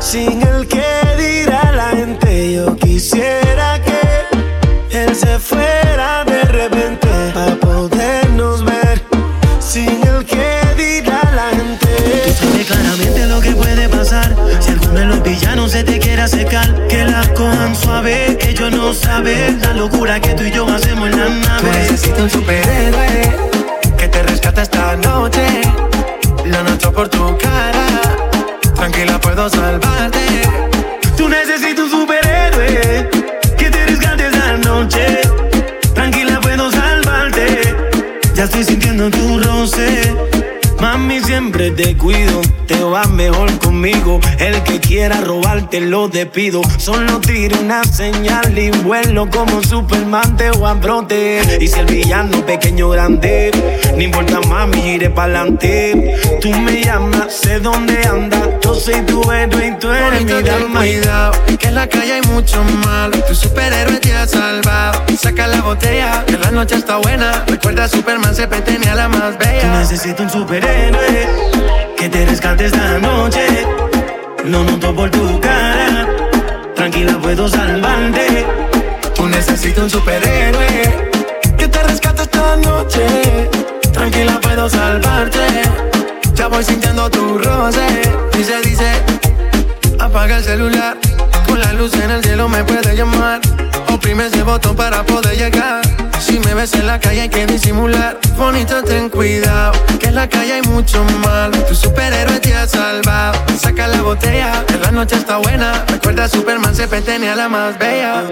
sin 0.00 0.42
el 0.42 0.67
quisiera 2.78 3.80
que 3.82 4.98
él 4.98 5.14
se 5.14 5.38
fuera 5.38 6.24
de 6.24 6.42
repente 6.44 7.08
para 7.34 7.56
podernos 7.56 8.64
ver 8.64 9.02
sin 9.60 10.00
el 10.06 10.24
que 10.24 10.60
dirá 10.76 11.20
la 11.34 11.50
gente. 11.56 11.86
Tú 12.26 12.46
sabes 12.46 12.66
claramente 12.66 13.26
lo 13.26 13.40
que 13.40 13.52
puede 13.52 13.88
pasar 13.88 14.34
si 14.60 14.70
alguno 14.70 15.00
de 15.00 15.06
los 15.06 15.22
villanos 15.22 15.72
se 15.72 15.84
te 15.84 15.98
quiere 15.98 16.22
acercar. 16.22 16.86
Que 16.88 17.04
la 17.04 17.22
cojan 17.34 17.74
suave, 17.76 18.36
que 18.40 18.54
yo 18.54 18.70
no 18.70 18.94
sabe 18.94 19.56
la 19.60 19.72
locura 19.72 20.20
que 20.20 20.34
tú 20.34 20.44
y 20.44 20.50
yo 20.50 20.66
hacemos 20.68 21.10
en 21.10 21.18
la 21.18 21.28
nave. 21.28 21.70
Necesito 21.70 22.22
un 22.22 22.30
superhéroe 22.30 23.36
que 23.96 24.08
te 24.08 24.22
rescate 24.22 24.62
esta 24.62 24.96
noche. 24.96 25.62
Lo 26.44 26.62
noto 26.62 26.92
por 26.92 27.08
tu 27.08 27.36
cara. 27.38 27.86
Tranquila, 28.74 29.20
puedo 29.20 29.48
salvarte. 29.50 30.17
Siempre 41.68 41.84
te 41.84 41.96
cuido. 41.96 42.40
Te 42.66 42.82
va 42.82 43.04
mejor 43.04 43.58
conmigo. 43.58 44.20
El 44.38 44.62
que 44.62 44.80
quiera 44.80 45.20
robarte 45.20 45.80
lo 45.80 46.08
despido. 46.08 46.60
Solo 46.78 47.20
tiro 47.20 47.58
una 47.60 47.84
señal 47.84 48.58
y 48.58 48.70
vuelo 48.70 49.28
como 49.30 49.62
Superman 49.62 50.36
te 50.36 50.50
voy 50.50 50.70
a 50.70 50.74
brote. 50.74 51.40
Y 51.60 51.68
si 51.68 51.78
el 51.78 51.86
villano 51.86 52.44
pequeño 52.44 52.90
grande, 52.90 53.50
no 53.94 54.02
importa 54.02 54.40
mami, 54.48 54.94
iré 54.94 55.10
pa'lante. 55.10 56.16
Tú 56.40 56.50
me 56.50 56.82
llamas, 56.82 57.34
sé 57.34 57.58
dónde 57.60 57.98
andas. 58.06 58.48
Yo 58.62 58.74
soy 58.74 59.00
tu 59.02 59.30
héroe 59.30 59.68
y 59.68 59.78
tú 59.78 59.90
eres 59.90 60.24
mi 60.24 60.42
dama. 60.42 60.80
Cuidado, 60.80 61.32
que 61.58 61.68
en 61.68 61.74
la 61.74 61.86
calle 61.86 62.12
hay 62.14 62.22
mucho 62.22 62.62
mal. 62.84 63.10
Tu 63.26 63.34
superhéroe 63.34 63.98
te 63.98 64.14
ha 64.14 64.26
salvado. 64.26 65.04
Saca 65.18 65.46
la 65.46 65.62
botella, 65.62 66.24
que 66.26 66.38
la 66.38 66.50
noche 66.50 66.76
está 66.76 66.98
buena. 66.98 67.44
Recuerda 67.46 67.88
Superman 67.88 68.34
se 68.34 68.46
tenía 68.46 68.94
la 68.94 69.08
más 69.08 69.36
bella. 69.38 69.78
necesito 69.78 70.22
un 70.22 70.30
superhéroe 70.30 71.57
que 71.96 72.08
te 72.08 72.26
rescate 72.26 72.66
esta 72.66 72.98
noche. 72.98 73.46
Lo 74.44 74.64
noto 74.64 74.94
por 74.94 75.10
tu 75.10 75.40
cara, 75.40 76.06
tranquila 76.74 77.18
puedo 77.20 77.48
salvarte. 77.48 78.46
Tú 79.14 79.26
necesitas 79.26 79.84
un 79.84 79.90
superhéroe 79.90 81.10
que 81.58 81.68
te 81.68 81.82
rescate 81.82 82.22
esta 82.22 82.56
noche. 82.56 83.04
Tranquila 83.92 84.40
puedo 84.40 84.68
salvarte. 84.68 85.38
Ya 86.34 86.48
voy 86.48 86.64
sintiendo 86.64 87.10
tu 87.10 87.38
roce. 87.38 87.86
Dice, 88.32 88.60
dice, 88.62 88.90
apaga 89.98 90.36
el 90.36 90.44
celular. 90.44 90.96
Con 91.46 91.60
la 91.60 91.72
luz 91.72 91.94
en 91.94 92.10
el 92.10 92.22
cielo 92.22 92.48
me 92.48 92.62
puede 92.64 92.96
llamar. 92.96 93.40
Oprime 93.92 94.26
ese 94.26 94.42
botón 94.42 94.76
para 94.76 95.02
poder 95.04 95.36
llegar. 95.36 95.82
Si 96.20 96.38
me 96.40 96.52
ves 96.54 96.74
en 96.74 96.86
la 96.86 96.98
calle 96.98 97.22
hay 97.22 97.28
que 97.28 97.46
disimular. 97.46 98.18
Bonito, 98.36 98.82
ten 98.82 99.08
cuidado, 99.08 99.72
que 100.00 100.08
en 100.08 100.16
la 100.16 100.28
calle 100.28 100.54
hay 100.54 100.62
mucho 100.62 101.04
mal. 101.24 101.52
Tu 101.66 101.74
superhéroe 101.74 102.40
te 102.40 102.54
ha 102.54 102.66
salvado. 102.66 103.38
Saca 103.56 103.86
la 103.86 104.02
botella, 104.02 104.64
que 104.66 104.78
la 104.78 104.90
noche 104.90 105.16
está 105.16 105.36
buena. 105.36 105.84
Recuerda, 105.86 106.28
Superman 106.28 106.74
se 106.74 106.86
tenía 106.86 107.36
la 107.36 107.48
más 107.48 107.78
bella. 107.78 108.24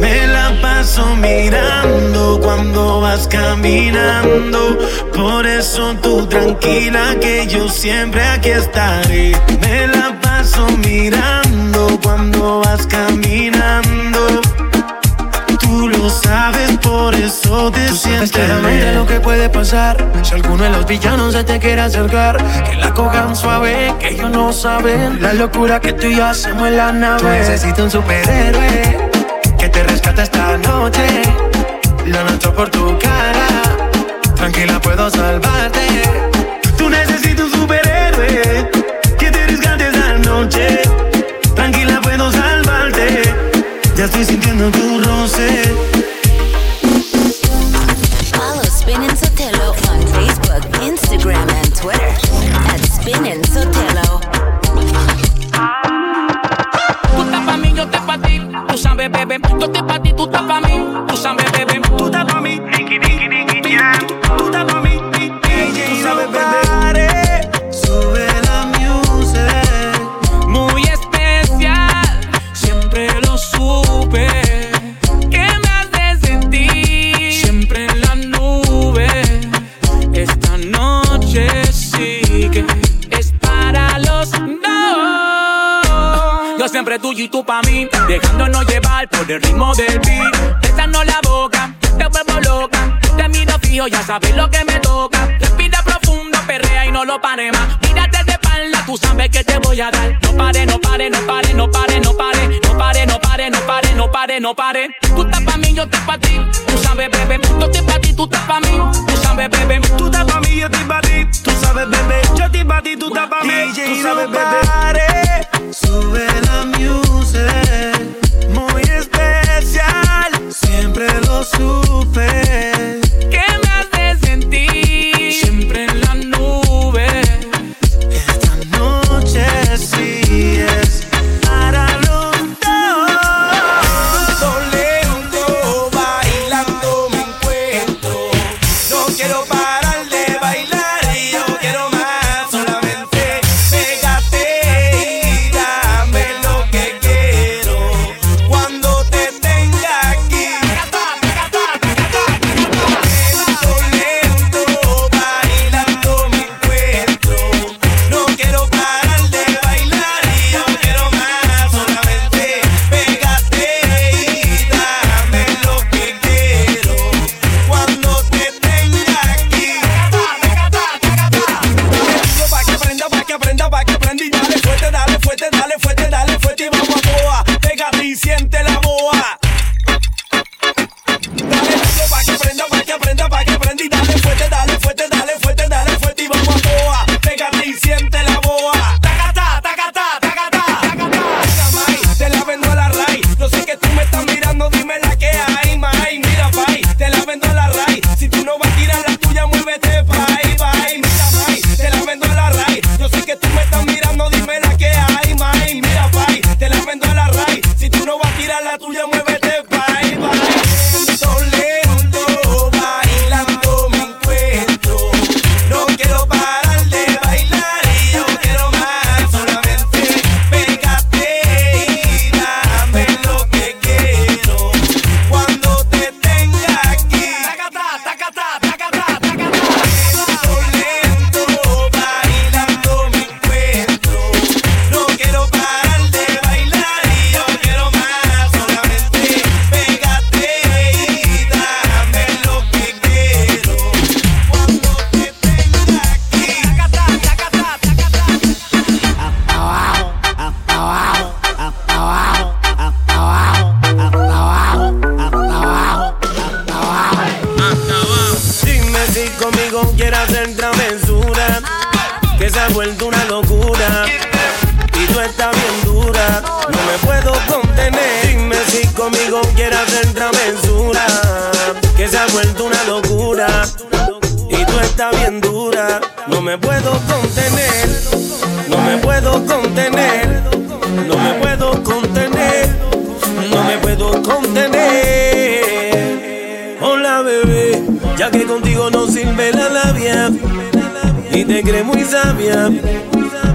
Me 0.00 0.26
la 0.26 0.52
paso 0.60 1.06
mirando 1.16 2.40
cuando 2.42 3.00
vas 3.00 3.28
caminando. 3.28 4.78
Por 5.14 5.46
eso 5.46 5.94
tú 6.02 6.26
tranquila 6.26 7.16
que 7.20 7.46
yo 7.46 7.68
siempre 7.68 8.22
aquí 8.24 8.50
estaré. 8.50 9.32
Me 9.60 9.86
la 9.86 10.18
paso 10.20 10.66
mirando 10.78 11.98
cuando 12.02 12.60
vas 12.60 12.86
caminando 12.86 13.27
puede 19.28 19.50
pasar. 19.50 19.94
Si 20.22 20.32
alguno 20.32 20.64
de 20.64 20.70
los 20.70 20.86
villanos 20.86 21.34
se 21.34 21.44
te 21.44 21.58
quiere 21.58 21.82
acercar 21.82 22.38
Que 22.64 22.76
la 22.76 22.94
cojan 22.94 23.36
suave, 23.36 23.94
que 24.00 24.08
ellos 24.08 24.30
no 24.30 24.54
saben 24.54 25.20
La 25.20 25.34
locura 25.34 25.80
que 25.80 25.92
tú 25.92 26.06
y 26.06 26.16
yo 26.16 26.24
hacemos 26.24 26.66
en 26.66 26.76
la 26.78 26.92
nave. 26.92 27.20
Tú 27.20 27.28
necesitas 27.28 27.80
un 27.80 27.90
superhéroe 27.90 29.10
Que 29.58 29.68
te 29.68 29.82
rescate 29.82 30.22
esta 30.22 30.56
noche. 30.56 31.06
Lo 32.06 32.24
noto 32.24 32.54
por 32.54 32.70
tu 32.70 32.98
cara 32.98 33.48
Tranquila, 34.34 34.80
puedo 34.80 35.10
salvarte. 35.10 35.86
Tú 36.78 36.88
necesitas 36.88 37.44
un 37.44 37.52
superhéroe 37.52 38.70
Que 39.18 39.30
te 39.30 39.46
rescate 39.46 39.88
esta 39.88 40.14
noche. 40.30 40.80
Tranquila, 41.54 42.00
puedo 42.00 42.32
salvarte. 42.32 43.22
Ya 43.94 44.06
estoy 44.06 44.24
sintiendo 44.24 44.70
tu 44.70 44.97
y 87.28 87.30
tú 87.30 87.44
pa' 87.44 87.60
mí, 87.62 87.86
dejándonos 88.08 88.66
llevar 88.66 89.08
por 89.08 89.30
el 89.30 89.42
ritmo 89.42 89.74
del 89.74 89.98
beat. 90.00 90.62
Besando 90.62 91.04
la 91.04 91.20
boca, 91.22 91.74
te 91.80 92.06
vuelvo 92.06 92.40
loca. 92.40 92.98
Te 93.16 93.28
miro 93.28 93.58
fijo, 93.60 93.86
ya 93.86 94.02
sabes 94.02 94.34
lo 94.34 94.50
que 94.50 94.64
me 94.64 94.78
toca. 94.80 95.26
Respira 95.38 95.82
profundo, 95.82 96.38
perrea 96.46 96.86
y 96.86 96.92
no 96.92 97.04
lo 97.04 97.20
pare 97.20 97.52
más. 97.52 97.68
Mírate 97.82 98.24
de 98.24 98.32
espalda, 98.32 98.82
tú 98.86 98.96
sabes 98.96 99.28
que 99.30 99.44
te 99.44 99.58
voy 99.58 99.80
a 99.80 99.90
dar. 99.90 100.18
No 100.22 100.36
pare, 100.36 100.66
no 100.66 100.80
pare, 100.80 101.10
no 101.10 101.20
pare, 101.26 101.54
no 101.54 101.70
pare, 101.70 102.00
no 102.00 102.16
pare. 102.16 102.60
No 102.64 102.78
pare, 102.78 103.06
no 103.06 103.20
pare, 103.20 103.50
no 103.50 103.60
pare, 103.66 103.94
no 103.94 104.10
pare, 104.10 104.40
no 104.40 104.54
pare. 104.54 104.96
Tú 105.14 105.22
estás 105.22 105.42
pa' 105.42 105.56
mí, 105.56 105.74
yo 105.74 105.82
estoy 105.82 106.00
pa' 106.00 106.18
ti. 106.18 106.40
Tú 106.66 106.78
sabes, 106.78 107.10
bebé. 107.10 107.40
Yo 107.60 107.66
estoy 107.66 107.82
pa' 107.82 108.00
ti, 108.00 108.12
tú 108.14 108.24
estás 108.24 108.42
pa' 108.42 108.60
mí. 108.60 108.80
Tú 109.06 109.16
sabes, 109.22 109.50
bebé. 109.50 109.80
Tú 109.96 110.06
estás 110.06 110.24
pa' 110.24 110.40
mí, 110.40 110.60
yo 110.60 110.66
estoy 110.66 110.84
pa' 110.84 111.00
ti. 111.00 111.26
Tú 111.42 111.50
sabes, 111.60 111.90
bebé. 111.90 112.22
Yo 112.36 112.44
estoy 112.44 112.64
pa' 112.64 112.82
ti, 112.82 112.96
tú 112.96 113.08
estás 113.08 113.28
pa' 113.28 113.44
mí. 113.44 113.72
Tú 113.74 114.02
sabes, 114.02 114.30
bebé. 114.30 115.47
Siempre 121.50 122.77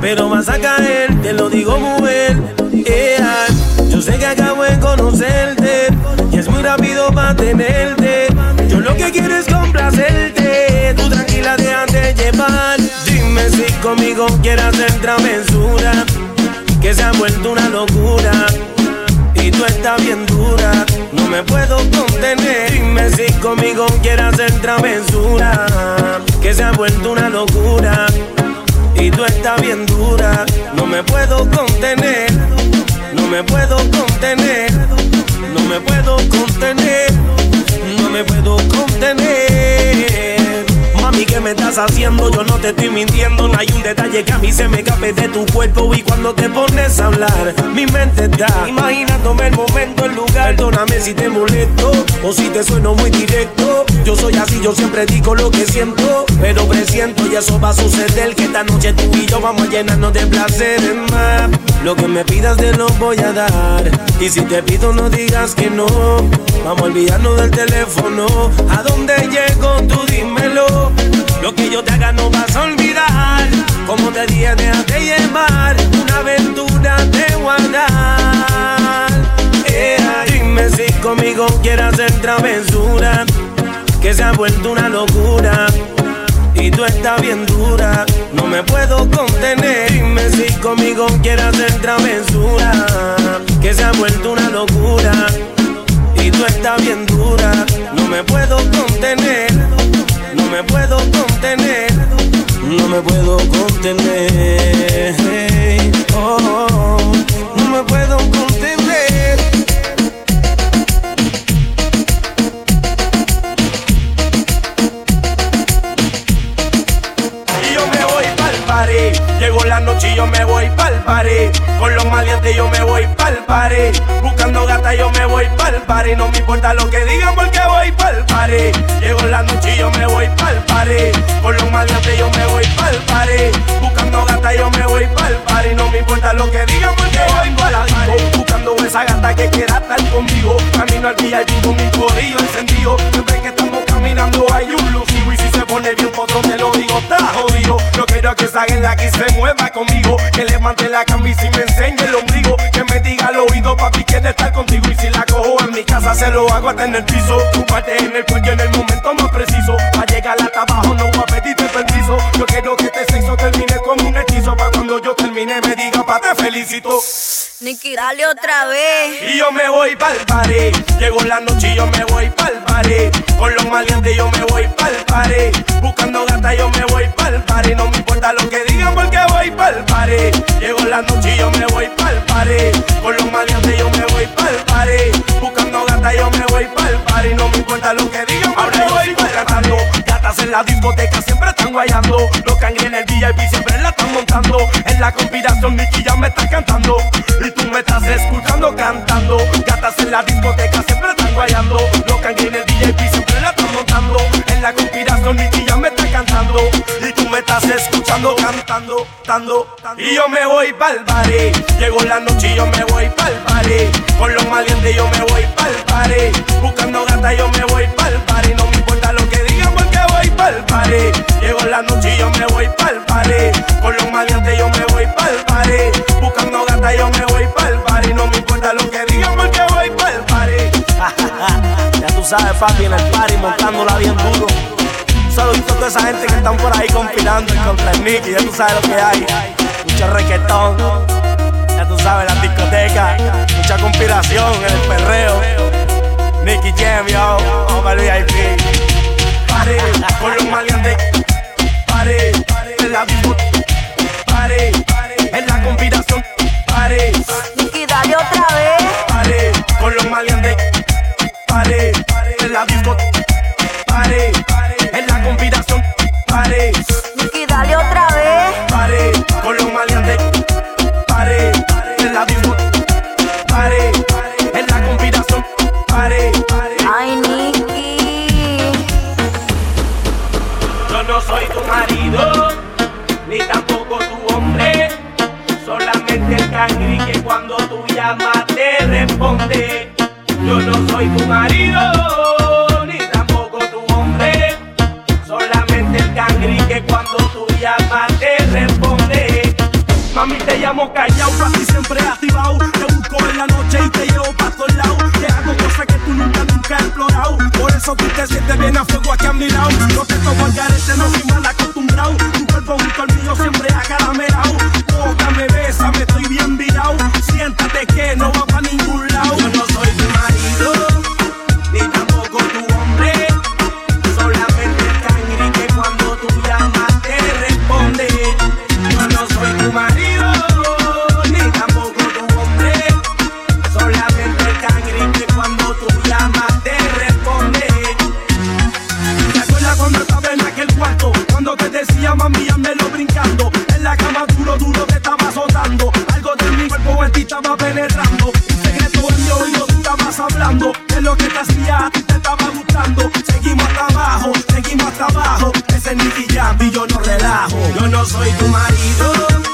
pero 0.01 0.27
vas 0.29 0.49
a 0.49 0.59
caer, 0.59 1.21
te 1.21 1.33
lo 1.33 1.49
digo 1.49 1.79
mujer. 1.79 2.37
Yeah. 2.71 3.47
Yo 3.89 4.01
sé 4.01 4.17
que 4.17 4.25
acabo 4.25 4.63
de 4.63 4.77
conocerte 4.79 5.87
y 6.31 6.37
es 6.37 6.49
muy 6.49 6.61
rápido 6.61 7.11
para 7.13 7.35
tenerte. 7.35 8.27
Yo 8.67 8.79
lo 8.79 8.95
que 8.97 9.11
quiero 9.11 9.35
es 9.35 9.45
complacerte, 9.45 10.93
tú 10.97 11.09
tranquila 11.09 11.55
déjate 11.55 12.13
llevar. 12.15 12.79
Dime 13.05 13.49
si 13.49 13.71
conmigo 13.81 14.25
quieres 14.41 14.65
hacer 14.65 14.91
travesura, 15.01 15.91
que 16.81 16.93
se 16.93 17.03
ha 17.03 17.11
vuelto 17.13 17.51
una 17.51 17.69
locura. 17.69 18.31
Y 19.35 19.51
tú 19.51 19.63
estás 19.65 20.03
bien 20.03 20.25
dura, 20.25 20.85
no 21.11 21.27
me 21.27 21.43
puedo 21.43 21.77
contener. 21.77 22.71
Dime 22.71 23.09
si 23.11 23.31
conmigo 23.39 23.85
quieres 24.01 24.33
hacer 24.33 24.51
travesura, 24.59 25.65
que 26.41 26.53
se 26.53 26.63
ha 26.63 26.71
vuelto 26.71 27.11
una 27.11 27.29
locura 27.29 28.07
y 29.03 29.11
tú 29.11 29.25
estás 29.25 29.61
bien 29.61 29.85
dura. 29.85 30.45
No 30.75 30.85
me 30.85 31.03
puedo 31.03 31.49
contener, 31.49 32.31
no 33.13 33.27
me 33.27 33.43
puedo 33.43 33.77
contener, 33.91 34.71
no 35.53 35.61
me 35.69 35.79
puedo 35.81 36.15
contener, 36.29 37.11
no 37.99 38.09
me 38.09 38.23
puedo 38.23 38.55
contener. 38.69 39.32
Mami, 41.43 41.55
¿qué 41.55 41.55
me 41.55 41.67
estás 41.67 41.77
haciendo? 41.77 42.31
Yo 42.31 42.43
no 42.43 42.55
te 42.55 42.69
estoy 42.69 42.89
mintiendo. 42.89 43.47
No 43.47 43.57
hay 43.57 43.67
un 43.75 43.83
detalle 43.83 44.23
que 44.23 44.31
a 44.31 44.37
mí 44.37 44.51
se 44.51 44.67
me 44.67 44.83
cape 44.83 45.13
de 45.13 45.27
tu 45.29 45.45
cuerpo. 45.47 45.93
Y 45.93 46.01
cuando 46.01 46.33
te 46.33 46.49
pones 46.49 46.99
a 46.99 47.07
hablar, 47.07 47.53
mi 47.73 47.85
mente 47.85 48.25
está 48.25 48.47
imaginándome 48.67 49.47
el 49.47 49.55
momento, 49.55 50.05
el 50.05 50.15
lugar. 50.15 50.55
Perdóname 50.55 50.99
si 50.99 51.13
te 51.13 51.29
molesto 51.29 51.91
o 52.23 52.33
si 52.33 52.49
te 52.49 52.63
sueno 52.63 52.93
muy 52.95 53.09
directo. 53.09 53.85
Yo 54.05 54.15
soy 54.15 54.35
así, 54.35 54.59
yo 54.61 54.73
siempre 54.73 55.05
digo 55.05 55.35
lo 55.35 55.51
que 55.51 55.65
siento. 55.65 56.25
Pero 56.41 56.67
presiento 56.67 57.25
y 57.27 57.35
eso 57.35 57.59
va 57.59 57.69
a 57.69 57.73
suceder. 57.73 58.35
Que 58.35 58.45
esta 58.45 58.63
noche 58.63 58.93
tú 58.93 59.11
y 59.13 59.25
yo 59.25 59.39
vamos 59.39 59.67
a 59.67 59.69
llenarnos 59.69 60.13
de 60.13 60.25
placeres 60.27 60.95
más. 61.11 61.49
Lo 61.83 61.97
que 61.97 62.07
me 62.07 62.23
pidas 62.23 62.55
te 62.55 62.71
lo 62.77 62.87
voy 62.97 63.17
a 63.17 63.33
dar. 63.33 63.83
Y 64.21 64.29
si 64.29 64.41
te 64.41 64.63
pido, 64.63 64.93
no 64.93 65.09
digas 65.09 65.53
que 65.53 65.69
no. 65.69 65.85
Vamos 66.63 66.81
a 66.81 66.85
olvidarnos 66.85 67.35
del 67.35 67.51
teléfono. 67.51 68.25
¿A 68.69 68.81
dónde 68.83 69.13
llego? 69.29 69.83
Tú 69.89 70.05
dímelo. 70.05 70.93
Lo 71.41 71.53
que 71.53 71.69
yo 71.69 71.83
te 71.83 71.91
haga 71.91 72.13
no 72.13 72.29
vas 72.29 72.55
a 72.55 72.63
olvidar. 72.63 73.49
Como 73.85 74.11
te 74.11 74.25
dije, 74.27 74.55
déjate 74.55 74.99
llevar. 75.01 75.75
Una 76.01 76.17
aventura 76.19 76.95
de 77.05 77.35
guardar. 77.35 79.11
Eh, 79.65 79.97
dime 80.31 80.69
si 80.69 80.89
conmigo 81.01 81.47
quieres 81.61 81.93
hacer 81.93 82.11
travesura. 82.21 83.25
Que 84.01 84.13
se 84.13 84.23
ha 84.23 84.31
vuelto 84.31 84.71
una 84.71 84.87
locura. 84.87 85.67
Y 86.63 86.71
tú 86.71 86.85
estás 86.85 87.21
bien 87.21 87.45
dura, 87.45 88.05
no 88.33 88.45
me 88.45 88.63
puedo 88.63 89.09
contener. 89.11 89.91
Dime 89.91 90.29
si 90.29 90.51
conmigo 90.61 91.07
quieres 91.21 91.45
hacer 91.45 91.73
travesura. 91.81 92.71
Que 93.61 93.73
se 93.73 93.83
ha 93.83 93.91
vuelto 93.91 94.31
una 94.31 94.49
locura. 94.49 95.11
Y 96.23 96.31
tú 96.31 96.45
estás 96.45 96.81
bien 96.81 97.05
dura, 97.05 97.51
no 97.95 98.07
me 98.07 98.23
puedo 98.23 98.57
contener 98.71 99.51
no 100.35 100.49
me 100.49 100.63
puedo 100.63 100.97
contener, 100.97 101.91
no 102.65 102.87
me 102.87 103.01
puedo 103.01 103.37
contener. 103.49 105.15
Oh, 106.15 106.37
oh, 106.39 107.11
no 107.57 107.69
me 107.69 107.83
puedo 107.83 108.17
contener. 108.17 108.52
La 119.73 119.79
noche 119.79 120.13
yo 120.15 120.27
me 120.27 120.43
voy 120.45 120.69
pa'l 120.77 120.93
party. 121.03 121.49
Con 121.79 121.95
los 121.95 122.05
maleantes 122.05 122.55
yo 122.55 122.69
me 122.69 122.81
voy 122.83 123.07
pa'l 123.17 123.37
party, 123.47 123.99
buscando 124.21 124.67
gata 124.67 124.93
yo 124.93 125.09
me 125.09 125.25
voy 125.25 125.47
pa'l 125.57 125.81
party. 125.87 126.15
No 126.15 126.27
me 126.29 126.37
importa 126.37 126.75
lo 126.75 126.87
que 126.91 127.03
digan 127.05 127.33
porque 127.33 127.59
voy 127.67 127.91
pa'l 127.93 128.23
party. 128.25 128.71
Llegó 129.01 129.23
la 129.23 129.41
noche 129.41 129.73
y 129.73 129.79
yo 129.79 129.89
me 129.89 130.05
voy 130.05 130.27
pa'l 130.37 130.57
party, 130.67 131.01
con 131.41 131.55
los 131.57 131.71
maleantes 131.71 132.19
yo 132.19 132.29
me 132.29 132.45
voy 132.51 132.65
pa'l 132.77 132.97
party, 133.11 133.41
buscando 133.81 134.25
gata 134.25 134.53
yo 134.53 134.69
me 134.69 134.85
voy 134.85 135.05
pa'l 135.07 135.35
party. 135.47 135.75
No 135.75 135.89
me 135.89 135.97
importa 135.97 136.33
lo 136.33 136.51
que 136.51 136.65
digan 136.67 136.93
porque 136.95 137.19
voy 137.35 137.49
pa'l. 137.57 137.73
Buscando 138.37 138.75
esa 138.85 139.05
gata 139.05 139.33
que 139.33 139.49
quiera 139.49 139.77
estar 139.77 140.01
conmigo, 140.11 140.57
camino 140.77 141.07
al 141.07 141.15
y 141.19 141.61
con 141.65 141.75
mi 141.75 141.89
corillo 141.97 142.37
encendido. 142.37 142.97
Siempre 143.11 143.41
que 143.41 143.47
estamos 143.47 143.83
caminando 143.87 144.45
hay 144.53 144.65
un 144.65 144.91
lucido 144.93 145.31
pone 145.65 145.93
bien 145.95 146.11
potro 146.11 146.41
te 146.41 146.57
lo 146.57 146.71
digo, 146.71 146.97
está 146.99 147.17
jodido. 147.27 147.77
Yo 147.95 148.05
quiero 148.05 148.35
que 148.35 148.45
esa 148.45 148.65
la 148.81 148.95
que 148.95 149.09
se 149.11 149.31
mueva 149.33 149.69
conmigo, 149.69 150.17
que 150.31 150.45
levante 150.45 150.89
la 150.89 151.05
camisa 151.05 151.45
y 151.45 151.49
me 151.51 151.63
enseñe 151.63 152.03
el 152.05 152.15
ombligo, 152.15 152.55
que 152.71 152.83
me 152.85 152.99
diga 152.99 153.27
al 153.27 153.37
oído, 153.37 153.75
papi, 153.75 154.03
quiere 154.03 154.29
estar 154.29 154.51
contigo 154.51 154.85
y 154.89 154.95
si 154.95 155.09
la 155.09 155.25
cojo 155.25 155.57
en 155.63 155.71
mi 155.71 155.83
casa 155.83 156.13
se 156.13 156.29
lo 156.29 156.51
hago 156.51 156.69
hasta 156.69 156.85
en 156.85 156.95
el 156.95 157.03
piso. 157.05 157.37
Tu 157.53 157.65
parte 157.65 157.97
en 157.97 158.15
el 158.15 158.25
cuello 158.25 158.51
en 158.53 158.59
el 158.59 158.69
momento 158.69 159.13
más 159.13 159.29
preciso, 159.31 159.75
para 159.93 160.05
llegar 160.05 160.37
hasta 160.41 160.61
abajo 160.61 160.93
no 160.93 161.05
voy 161.05 161.19
a 161.19 161.25
pedirte 161.25 161.63
permiso. 161.65 162.17
Yo 162.37 162.45
quiero 162.45 162.75
que 162.75 162.82
para 164.51 164.71
cuando 164.71 165.01
yo 165.01 165.15
termine 165.15 165.61
me 165.61 165.75
diga, 165.75 166.05
pa, 166.05 166.19
te 166.19 166.35
felicito. 166.35 166.99
Nicky, 167.61 167.95
dale 167.95 168.27
otra 168.27 168.65
vez. 168.65 169.33
Y 169.33 169.37
yo 169.37 169.51
me 169.51 169.69
voy 169.69 169.95
pa'l 169.95 170.17
party. 170.27 170.71
Llegó 170.99 171.21
la 171.21 171.39
noche 171.39 171.71
y 171.71 171.75
yo 171.75 171.87
me 171.87 172.03
voy 172.05 172.29
pa'l 172.29 172.61
party. 172.65 173.35
Con 173.37 173.55
los 173.55 173.65
maleantes 173.67 174.17
yo 174.17 174.29
me 174.29 174.43
voy 174.49 174.67
pa'l 174.67 174.95
party. 175.05 175.63
Buscando 175.81 176.25
gata 176.25 176.53
yo 176.55 176.69
me 176.69 176.85
voy 176.85 177.07
pa'l 177.15 177.41
party. 177.43 177.75
No 177.75 177.87
me 177.89 177.97
importa 177.97 178.33
lo 178.33 178.49
que 178.49 178.63
digan 178.65 178.93
porque 178.93 179.19
voy 179.29 179.51
pa'l 179.51 179.85
party. 179.85 180.31
Llegó 180.59 180.79
la 180.79 181.01
noche 181.01 181.35
y 181.35 181.37
yo 181.37 181.49
me 181.51 181.65
voy 181.67 181.87
pa'l 181.97 182.17
party. 182.25 183.01
Con 183.01 183.15
los 183.15 183.31
maleantes 183.31 183.77
yo 183.77 183.89
me 183.89 184.05
voy 184.07 184.27
pa'l 184.27 184.55
party. 184.65 185.39
Buscando 185.39 185.85
gata 185.85 186.13
yo 186.15 186.29
me 186.31 186.45
voy 186.47 186.65
pa'l 186.65 186.97
party. 187.03 187.33
No 187.35 187.47
me 187.47 187.57
importa 187.57 187.93
lo 187.93 188.11
que 188.11 188.25
digan 188.25 188.53
porque 188.53 188.79
voy 188.89 189.15
pa'l. 189.15 189.23
Gatas 190.05 190.39
en 190.39 190.51
la 190.51 190.63
discoteca 190.63 191.21
siempre 191.21 191.49
están 191.49 191.71
guayando. 191.71 192.29
Los 192.45 192.57
cangres 192.57 192.72
En 194.93 195.01
la 195.01 195.11
conspiración 195.11 195.75
Nicky 195.75 196.03
ya 196.03 196.15
me 196.15 196.27
está 196.27 196.47
cantando. 196.47 196.97
Y 197.43 197.49
tú 197.51 197.63
me 197.71 197.79
estás 197.79 198.03
escuchando 198.03 198.75
cantando. 198.75 199.37
Gatas 199.65 199.97
en 199.97 200.11
la 200.11 200.21
discoteca 200.21 200.83
siempre 200.83 201.09
están 201.09 201.33
guayando. 201.33 201.79
Los 202.07 202.21
cangres 202.21 202.47
en 202.47 202.55
el 202.55 202.63
VIP 202.63 202.99
siempre 203.11 203.41
la 203.41 203.49
están 203.49 203.73
montando. 203.73 204.19
En 204.47 204.61
la 204.61 204.71
conspiración 204.71 205.35
Nicky 205.35 205.65
ya 205.65 205.77
me 205.77 205.87
está 205.87 206.07
cantando. 206.11 206.59
Y 207.01 207.11
tú 207.11 207.27
me 207.27 207.39
estás 207.39 207.63
escuchando 207.63 208.35
cantando, 208.35 209.07
dando. 209.25 209.67
Y 209.97 210.13
yo 210.13 210.29
me 210.29 210.45
voy 210.45 210.71
pa'l 210.73 211.03
party. 211.05 211.51
Llegó 211.79 211.99
la 212.01 212.19
noche 212.19 212.53
y 212.53 212.55
yo 212.55 212.67
me 212.67 212.83
voy 212.85 213.09
pa'l 213.09 213.33
party. 213.47 213.89
Con 214.19 214.33
los 214.33 214.47
malientes 214.47 214.95
yo 214.95 215.07
me 215.07 215.21
voy 215.23 215.43
pa'l 215.55 215.73
party. 215.87 216.43
Buscando 216.61 217.03
gata 217.05 217.33
yo 217.33 217.49
me 217.49 217.65
voy 217.65 217.87
pa'l 217.97 218.13
party. 218.27 218.53
No 218.53 218.67
me 218.67 218.77
importa 218.77 219.11
lo 219.11 219.27
que 219.27 219.43
digan 219.43 219.73
porque 219.73 219.99
voy 220.13 220.29
pa'l 220.37 220.63
party. 220.65 221.11
Llegó 221.41 221.65
la 221.65 221.81
noche 221.81 222.13
y 222.13 222.17
yo 222.19 222.29
me 222.29 222.45
voy 222.45 222.69
pa'l 222.77 223.03
party. 223.05 223.33
Con 223.81 223.93
los 223.97 224.11
maleantes 224.11 224.57
yo 224.57 224.69
me 224.69 224.72
pa'l 225.15 225.45
party. 225.45 226.03
Buscando 226.21 226.65
gata 226.65 226.95
yo 226.95 227.09
me 227.09 227.25
voy 227.25 227.47
pa'l 227.55 227.81
party. 227.83 228.13
No 228.13 228.27
me 228.27 228.37
importa 228.37 228.73
lo 228.73 228.89
que 228.89 229.05
digan 229.05 229.35
porque 229.35 229.61
voy 229.73 229.89
pa'l 229.91 230.23
party. 230.25 230.81
ya 232.01 232.07
tú 232.07 232.23
sabes, 232.23 232.53
papi, 232.53 232.85
en 232.85 232.93
el 232.93 233.11
party 233.11 233.37
montándola 233.37 233.97
bien 233.97 234.15
duro. 234.17 234.47
Saludito 235.33 235.73
a 235.73 235.75
toda 235.75 235.87
esa 235.87 236.01
gente 236.01 236.27
que 236.27 236.35
están 236.35 236.57
por 236.57 236.77
ahí 236.77 236.87
conspirando 236.89 237.53
contra 237.65 237.91
el 237.91 238.03
Nicky. 238.03 238.31
Ya 238.31 238.37
tú 238.37 238.53
sabes 238.53 238.75
lo 238.75 238.81
que 238.81 238.95
hay. 238.95 239.25
Mucho 239.85 240.07
requetón. 240.07 240.77
Ya 241.75 241.87
tú 241.87 241.97
sabes, 241.99 242.33
la 242.33 242.41
discoteca. 242.41 243.17
Mucha 243.57 243.77
conspiración 243.77 244.53
en 244.55 244.73
el 244.73 244.81
perreo. 244.87 245.41
Nicky 246.43 246.73
Jam, 246.77 247.07
yo. 247.07 247.37
Vamos 247.67 247.95
VIP. 247.95 248.61
Pare, 249.47 249.77
con 250.19 250.35
los 250.35 250.45
maleantes. 250.45 250.97
Pare, 251.87 252.31
en 252.79 252.91
la 252.91 253.05
discoteca. 253.05 253.53
En 255.33 255.47
la 255.47 255.63
conspiración. 255.63 256.23
Pare, 256.67 257.11
dale 257.87 258.15
otra 258.15 258.47
vez. 258.55 258.83
pare, 259.07 259.51
con 259.79 259.95
los 259.95 260.09
maleantes. 260.09 260.55
Pare, 261.47 261.91
en 262.39 262.53
la 262.53 262.65
discoteca. 262.65 263.25
Pare, 263.87 264.31
soy 290.87 291.07
tu 291.09 291.25
marido, 291.25 292.85
ni 292.85 292.97
tampoco 293.11 293.59
tu 293.69 293.93
hombre. 293.93 294.57
Solamente 295.27 295.97
el 295.97 296.13
cangri 296.13 296.57
que 296.67 296.81
cuando 296.83 297.17
tú 297.33 297.45
llamas 297.59 298.11
te 298.19 298.37
responde. 298.47 299.55
Mami, 300.15 300.35
te 300.35 300.59
llamo 300.59 300.93
callao, 300.93 301.31
para 301.31 301.51
ti 301.51 301.65
siempre 301.65 301.99
activado. 301.99 302.57
Te 302.57 302.93
busco 302.93 303.29
en 303.29 303.37
la 303.37 303.47
noche 303.47 303.79
y 303.85 303.89
te 303.89 304.05
llevo 304.07 304.31
para 304.33 304.51
todos 304.51 304.75
lados. 304.75 305.11
Te 305.19 305.27
hago 305.27 305.57
cosas 305.57 305.85
que 305.87 305.93
tú 305.93 306.13
nunca, 306.13 306.43
nunca 306.43 306.75
has 306.75 306.83
explorado. 306.83 307.37
Por 307.59 307.71
eso 307.71 307.95
tú 307.95 308.05
te 308.15 308.27
sientes 308.27 308.59
bien 308.59 308.77
a 308.77 308.85
fuego 308.85 309.13
aquí 309.13 309.25
a 309.25 309.33
mi 309.33 309.49
lado. 309.49 309.71
No 309.95 310.05
te 310.05 310.15
toco 310.15 310.45
al 310.45 310.53
garete, 310.53 310.97
no 310.97 311.09
soy 311.09 311.23
mal 311.29 311.45
acostumbrado. 311.45 312.15
Tu 312.17 312.45
cuerpo 312.47 312.77
junto 312.77 313.01
al 313.01 313.15
mío 313.15 313.35
siempre 313.35 313.73
acaramelao. 313.73 314.53
Boca 314.97 315.29
me 315.31 315.47
besa, 315.47 315.91
me 315.91 315.99
estoy 315.99 316.25
bien 316.27 316.57
virado. 316.57 316.95
Siéntate 317.31 317.85
que 317.87 318.15
no 318.15 318.31
va 318.33 318.45
para 318.45 318.61
ningún 318.61 319.07
lado. 319.07 319.35
y 356.63 356.71
yo 356.71 356.85
no 356.87 356.99
relajo. 356.99 357.57
Yo 357.79 357.87
no 357.87 358.05
soy 358.05 358.31
tu 358.33 358.47
marido. 358.47 359.52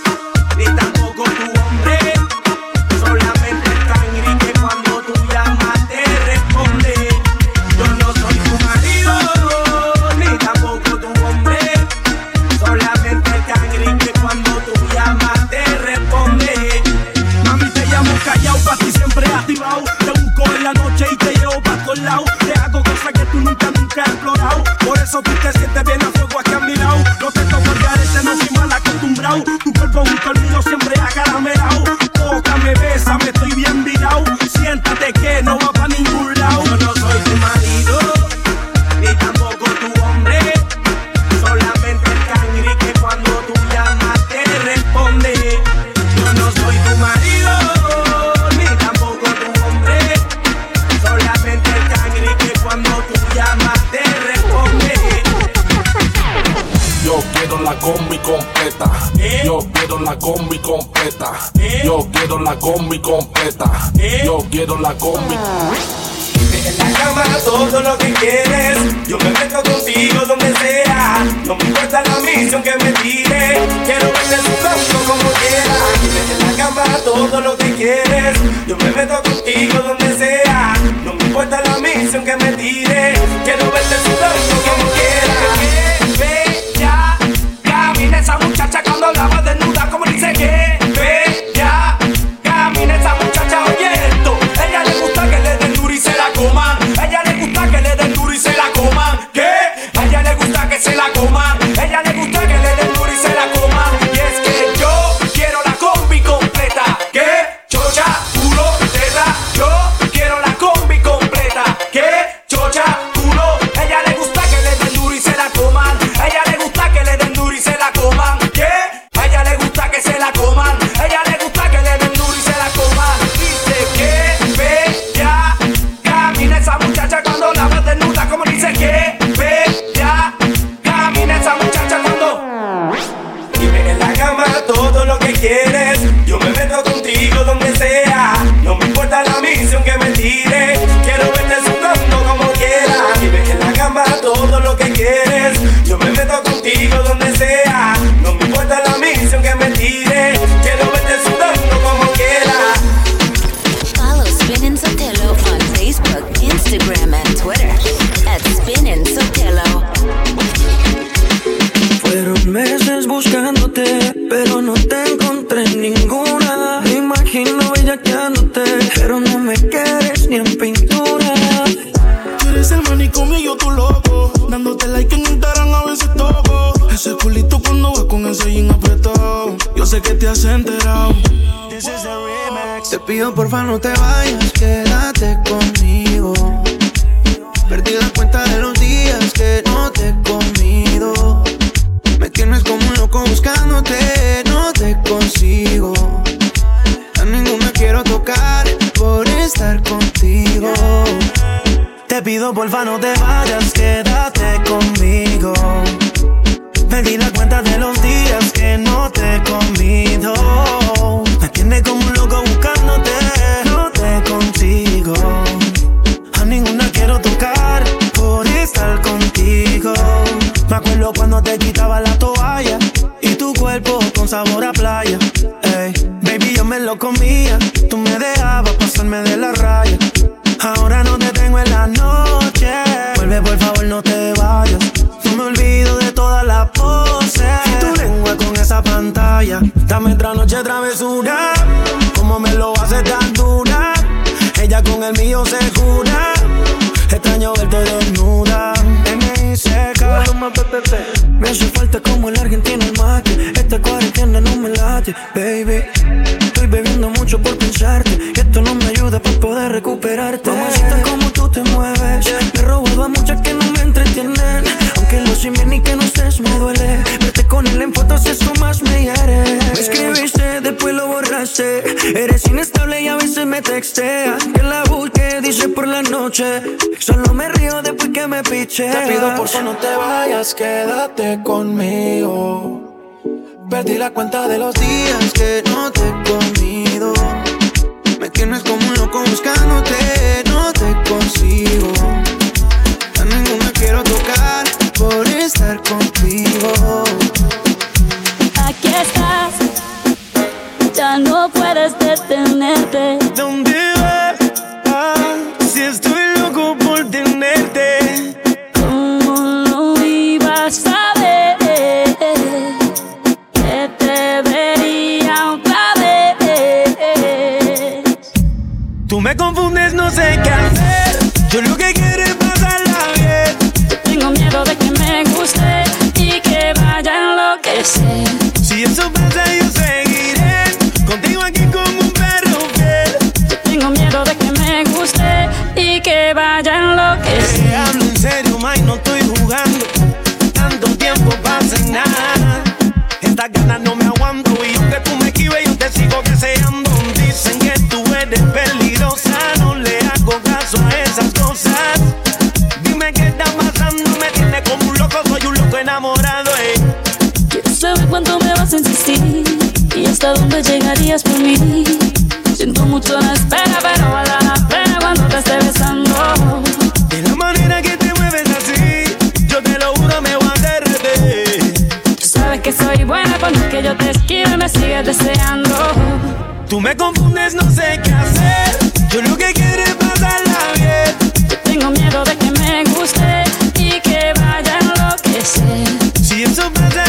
Conmigo 183.20 183.36
porfa 183.36 183.64
no 183.64 183.78
te 183.82 183.90
vayas. 183.90 184.49
Recuperarte. 260.32 260.50
Mamacita, 260.52 261.02
como 261.10 261.32
tú 261.32 261.50
te 261.50 261.62
mueves. 261.72 262.26
Me 262.54 262.60
he 262.60 262.64
robado 262.64 263.04
a 263.04 263.08
muchas 263.08 263.42
que 263.42 263.54
no 263.54 263.66
me 263.72 263.82
entretienen. 263.82 264.64
Aunque 264.98 265.22
lo 265.22 265.36
sin 265.36 265.54
bien 265.54 265.74
y 265.74 265.82
que 265.82 265.96
no 265.96 266.04
estés 266.04 266.40
me 266.40 266.50
duele. 266.58 267.04
Verte 267.20 267.48
con 267.48 267.66
él 267.68 267.82
en 267.82 267.94
fotos, 267.94 268.26
eso 268.26 268.54
más 268.60 268.82
me 268.82 269.04
hiere. 269.04 269.60
Me 269.74 269.80
escribiste, 269.80 270.62
después 270.62 270.94
lo 270.94 271.08
borraste. 271.08 271.84
Eres 272.16 272.46
inestable 272.48 273.02
y 273.02 273.08
a 273.08 273.16
veces 273.16 273.46
me 273.46 273.62
texteas. 273.62 274.44
Que 274.54 274.64
la 274.64 274.84
busque, 274.84 275.42
dice 275.42 275.70
por 275.70 275.88
la 275.88 276.02
noche. 276.02 276.62
Solo 277.00 277.34
me 277.34 277.50
río 277.50 277.82
después 277.82 278.10
que 278.14 278.28
me 278.28 278.44
piche. 278.44 278.90
Te 278.90 279.08
pido 279.08 279.36
por 279.36 279.48
favor 279.48 279.74
no 279.74 279.78
te 279.78 279.96
vayas, 279.96 280.54
quédate 280.54 281.42
conmigo. 281.44 282.86
Perdí 283.70 283.98
la 283.98 284.10
cuenta 284.12 284.48
de 284.48 284.58
los 284.58 284.74
días 284.74 285.32
que 285.34 285.64
no 285.70 285.92
te 285.92 286.02
he 286.02 286.14
comido. 286.24 287.14
Me 288.20 288.30
tienes 288.30 288.62
como 288.64 288.86
un 288.86 288.94
loco 288.96 289.22
buscándote, 289.22 290.44
no 290.50 290.74
te 290.74 291.10
consigo. 291.10 291.94
A 293.18 293.24
ninguna 293.24 293.72
quiero 293.72 294.04
tocar 294.04 294.66
por 294.98 295.26
estar 295.26 295.82
contigo. 295.84 297.04
Aquí 298.66 298.90
estás, 298.90 299.54
ya 300.94 301.18
no 301.18 301.48
puedes 301.50 301.98
detenerte. 301.98 303.20
¿Dónde 303.38 303.89
no 320.10 320.16
sé 320.16 320.40
qué 320.44 320.50
hacer. 320.50 321.20
Yo 321.50 321.62
lo 321.62 321.78
que 321.78 321.94
quiero 321.94 322.24
es 322.24 322.36
pasarla 322.36 323.00
bien. 323.16 323.72
Tengo 324.04 324.32
miedo 324.32 324.64
de 324.64 324.76
que 324.76 324.92
me 324.92 325.24
guste 325.36 325.84
y 326.16 326.42
que 326.42 326.74
vaya 326.76 327.12
a 327.12 327.32
enloquecer. 327.32 328.28
Si 328.62 328.84
eso 328.84 329.12
pasa, 329.12 329.44
yo 329.56 329.70
seguiré 329.70 330.78
contigo 331.06 331.44
aquí 331.44 331.64
como 331.66 332.00
un 332.00 332.12
perro 332.12 332.60
fiel. 332.74 333.18
Tengo 333.64 333.90
miedo 333.92 334.24
de 334.24 334.36
que 334.36 334.52
me 334.52 334.84
guste 334.86 335.50
y 335.76 336.02
que 336.02 336.34
vaya 336.34 336.58
a 336.58 337.18
Te 337.22 337.30
enloquecer. 337.32 337.76
hablo 337.76 338.04
en 338.04 338.18
serio, 338.18 338.58
Mike, 338.60 338.82
no 338.84 338.96
estoy 338.96 339.22
jugando. 339.22 339.86
Tanto 340.54 340.88
tiempo 340.98 341.30
pasa 341.44 341.76
en 341.76 341.92
nada. 341.92 342.64
Estas 343.22 343.52
ganas 343.52 343.82
no 343.82 343.96
me 343.96 344.06
aguanto 344.06 344.52
y 344.66 344.79
hasta 360.20 360.34
dónde 360.34 360.62
llegarías 360.62 361.24
por 361.24 361.40
mí. 361.40 361.56
Siento 362.54 362.86
mucho 362.86 363.18
la 363.22 363.32
espera, 363.32 363.80
pero 363.82 364.12
vale 364.12 364.30
la 364.44 364.68
pena 364.68 364.98
cuando 365.00 365.24
te 365.28 365.38
esté 365.38 365.56
besando. 365.56 366.62
De 367.08 367.22
la 367.22 367.36
manera 367.36 367.82
que 367.82 367.96
te 367.96 368.14
mueves 368.16 368.44
así, 368.50 369.16
yo 369.48 369.64
te 369.64 369.80
lo 369.80 369.94
juro, 369.96 370.22
me 370.22 370.36
voy 370.36 370.50
a 370.50 370.62
derretir. 370.62 371.88
Tú 372.20 372.28
sabes 372.28 372.60
que 372.60 372.74
soy 372.74 373.06
buena 373.06 373.38
por 373.38 373.56
más 373.56 373.64
que 373.68 373.82
yo 373.82 373.96
te 373.96 374.10
esquive, 374.10 374.58
me 374.58 374.68
sigues 374.68 375.06
deseando. 375.06 375.94
Tú 376.68 376.82
me 376.82 376.98
confundes, 376.98 377.56
no 377.56 377.70
sé 377.72 378.02
qué 378.04 378.12
hacer. 378.12 378.92
Yo 379.12 379.22
lo 379.22 379.38
que 379.38 379.54
quiero 379.54 379.84
es 379.84 379.96
pasarla 379.96 380.60
bien. 380.76 381.32
Tengo 381.64 381.92
miedo 381.92 382.26
de 382.26 382.36
que 382.36 382.52
me 382.60 382.84
guste 382.84 383.44
y 383.76 384.02
que 384.02 384.34
vaya 384.36 384.76
a 384.76 384.80
enloquecer. 384.80 385.88
Si 386.22 386.44
eso 386.44 386.70
pasa, 386.74 387.06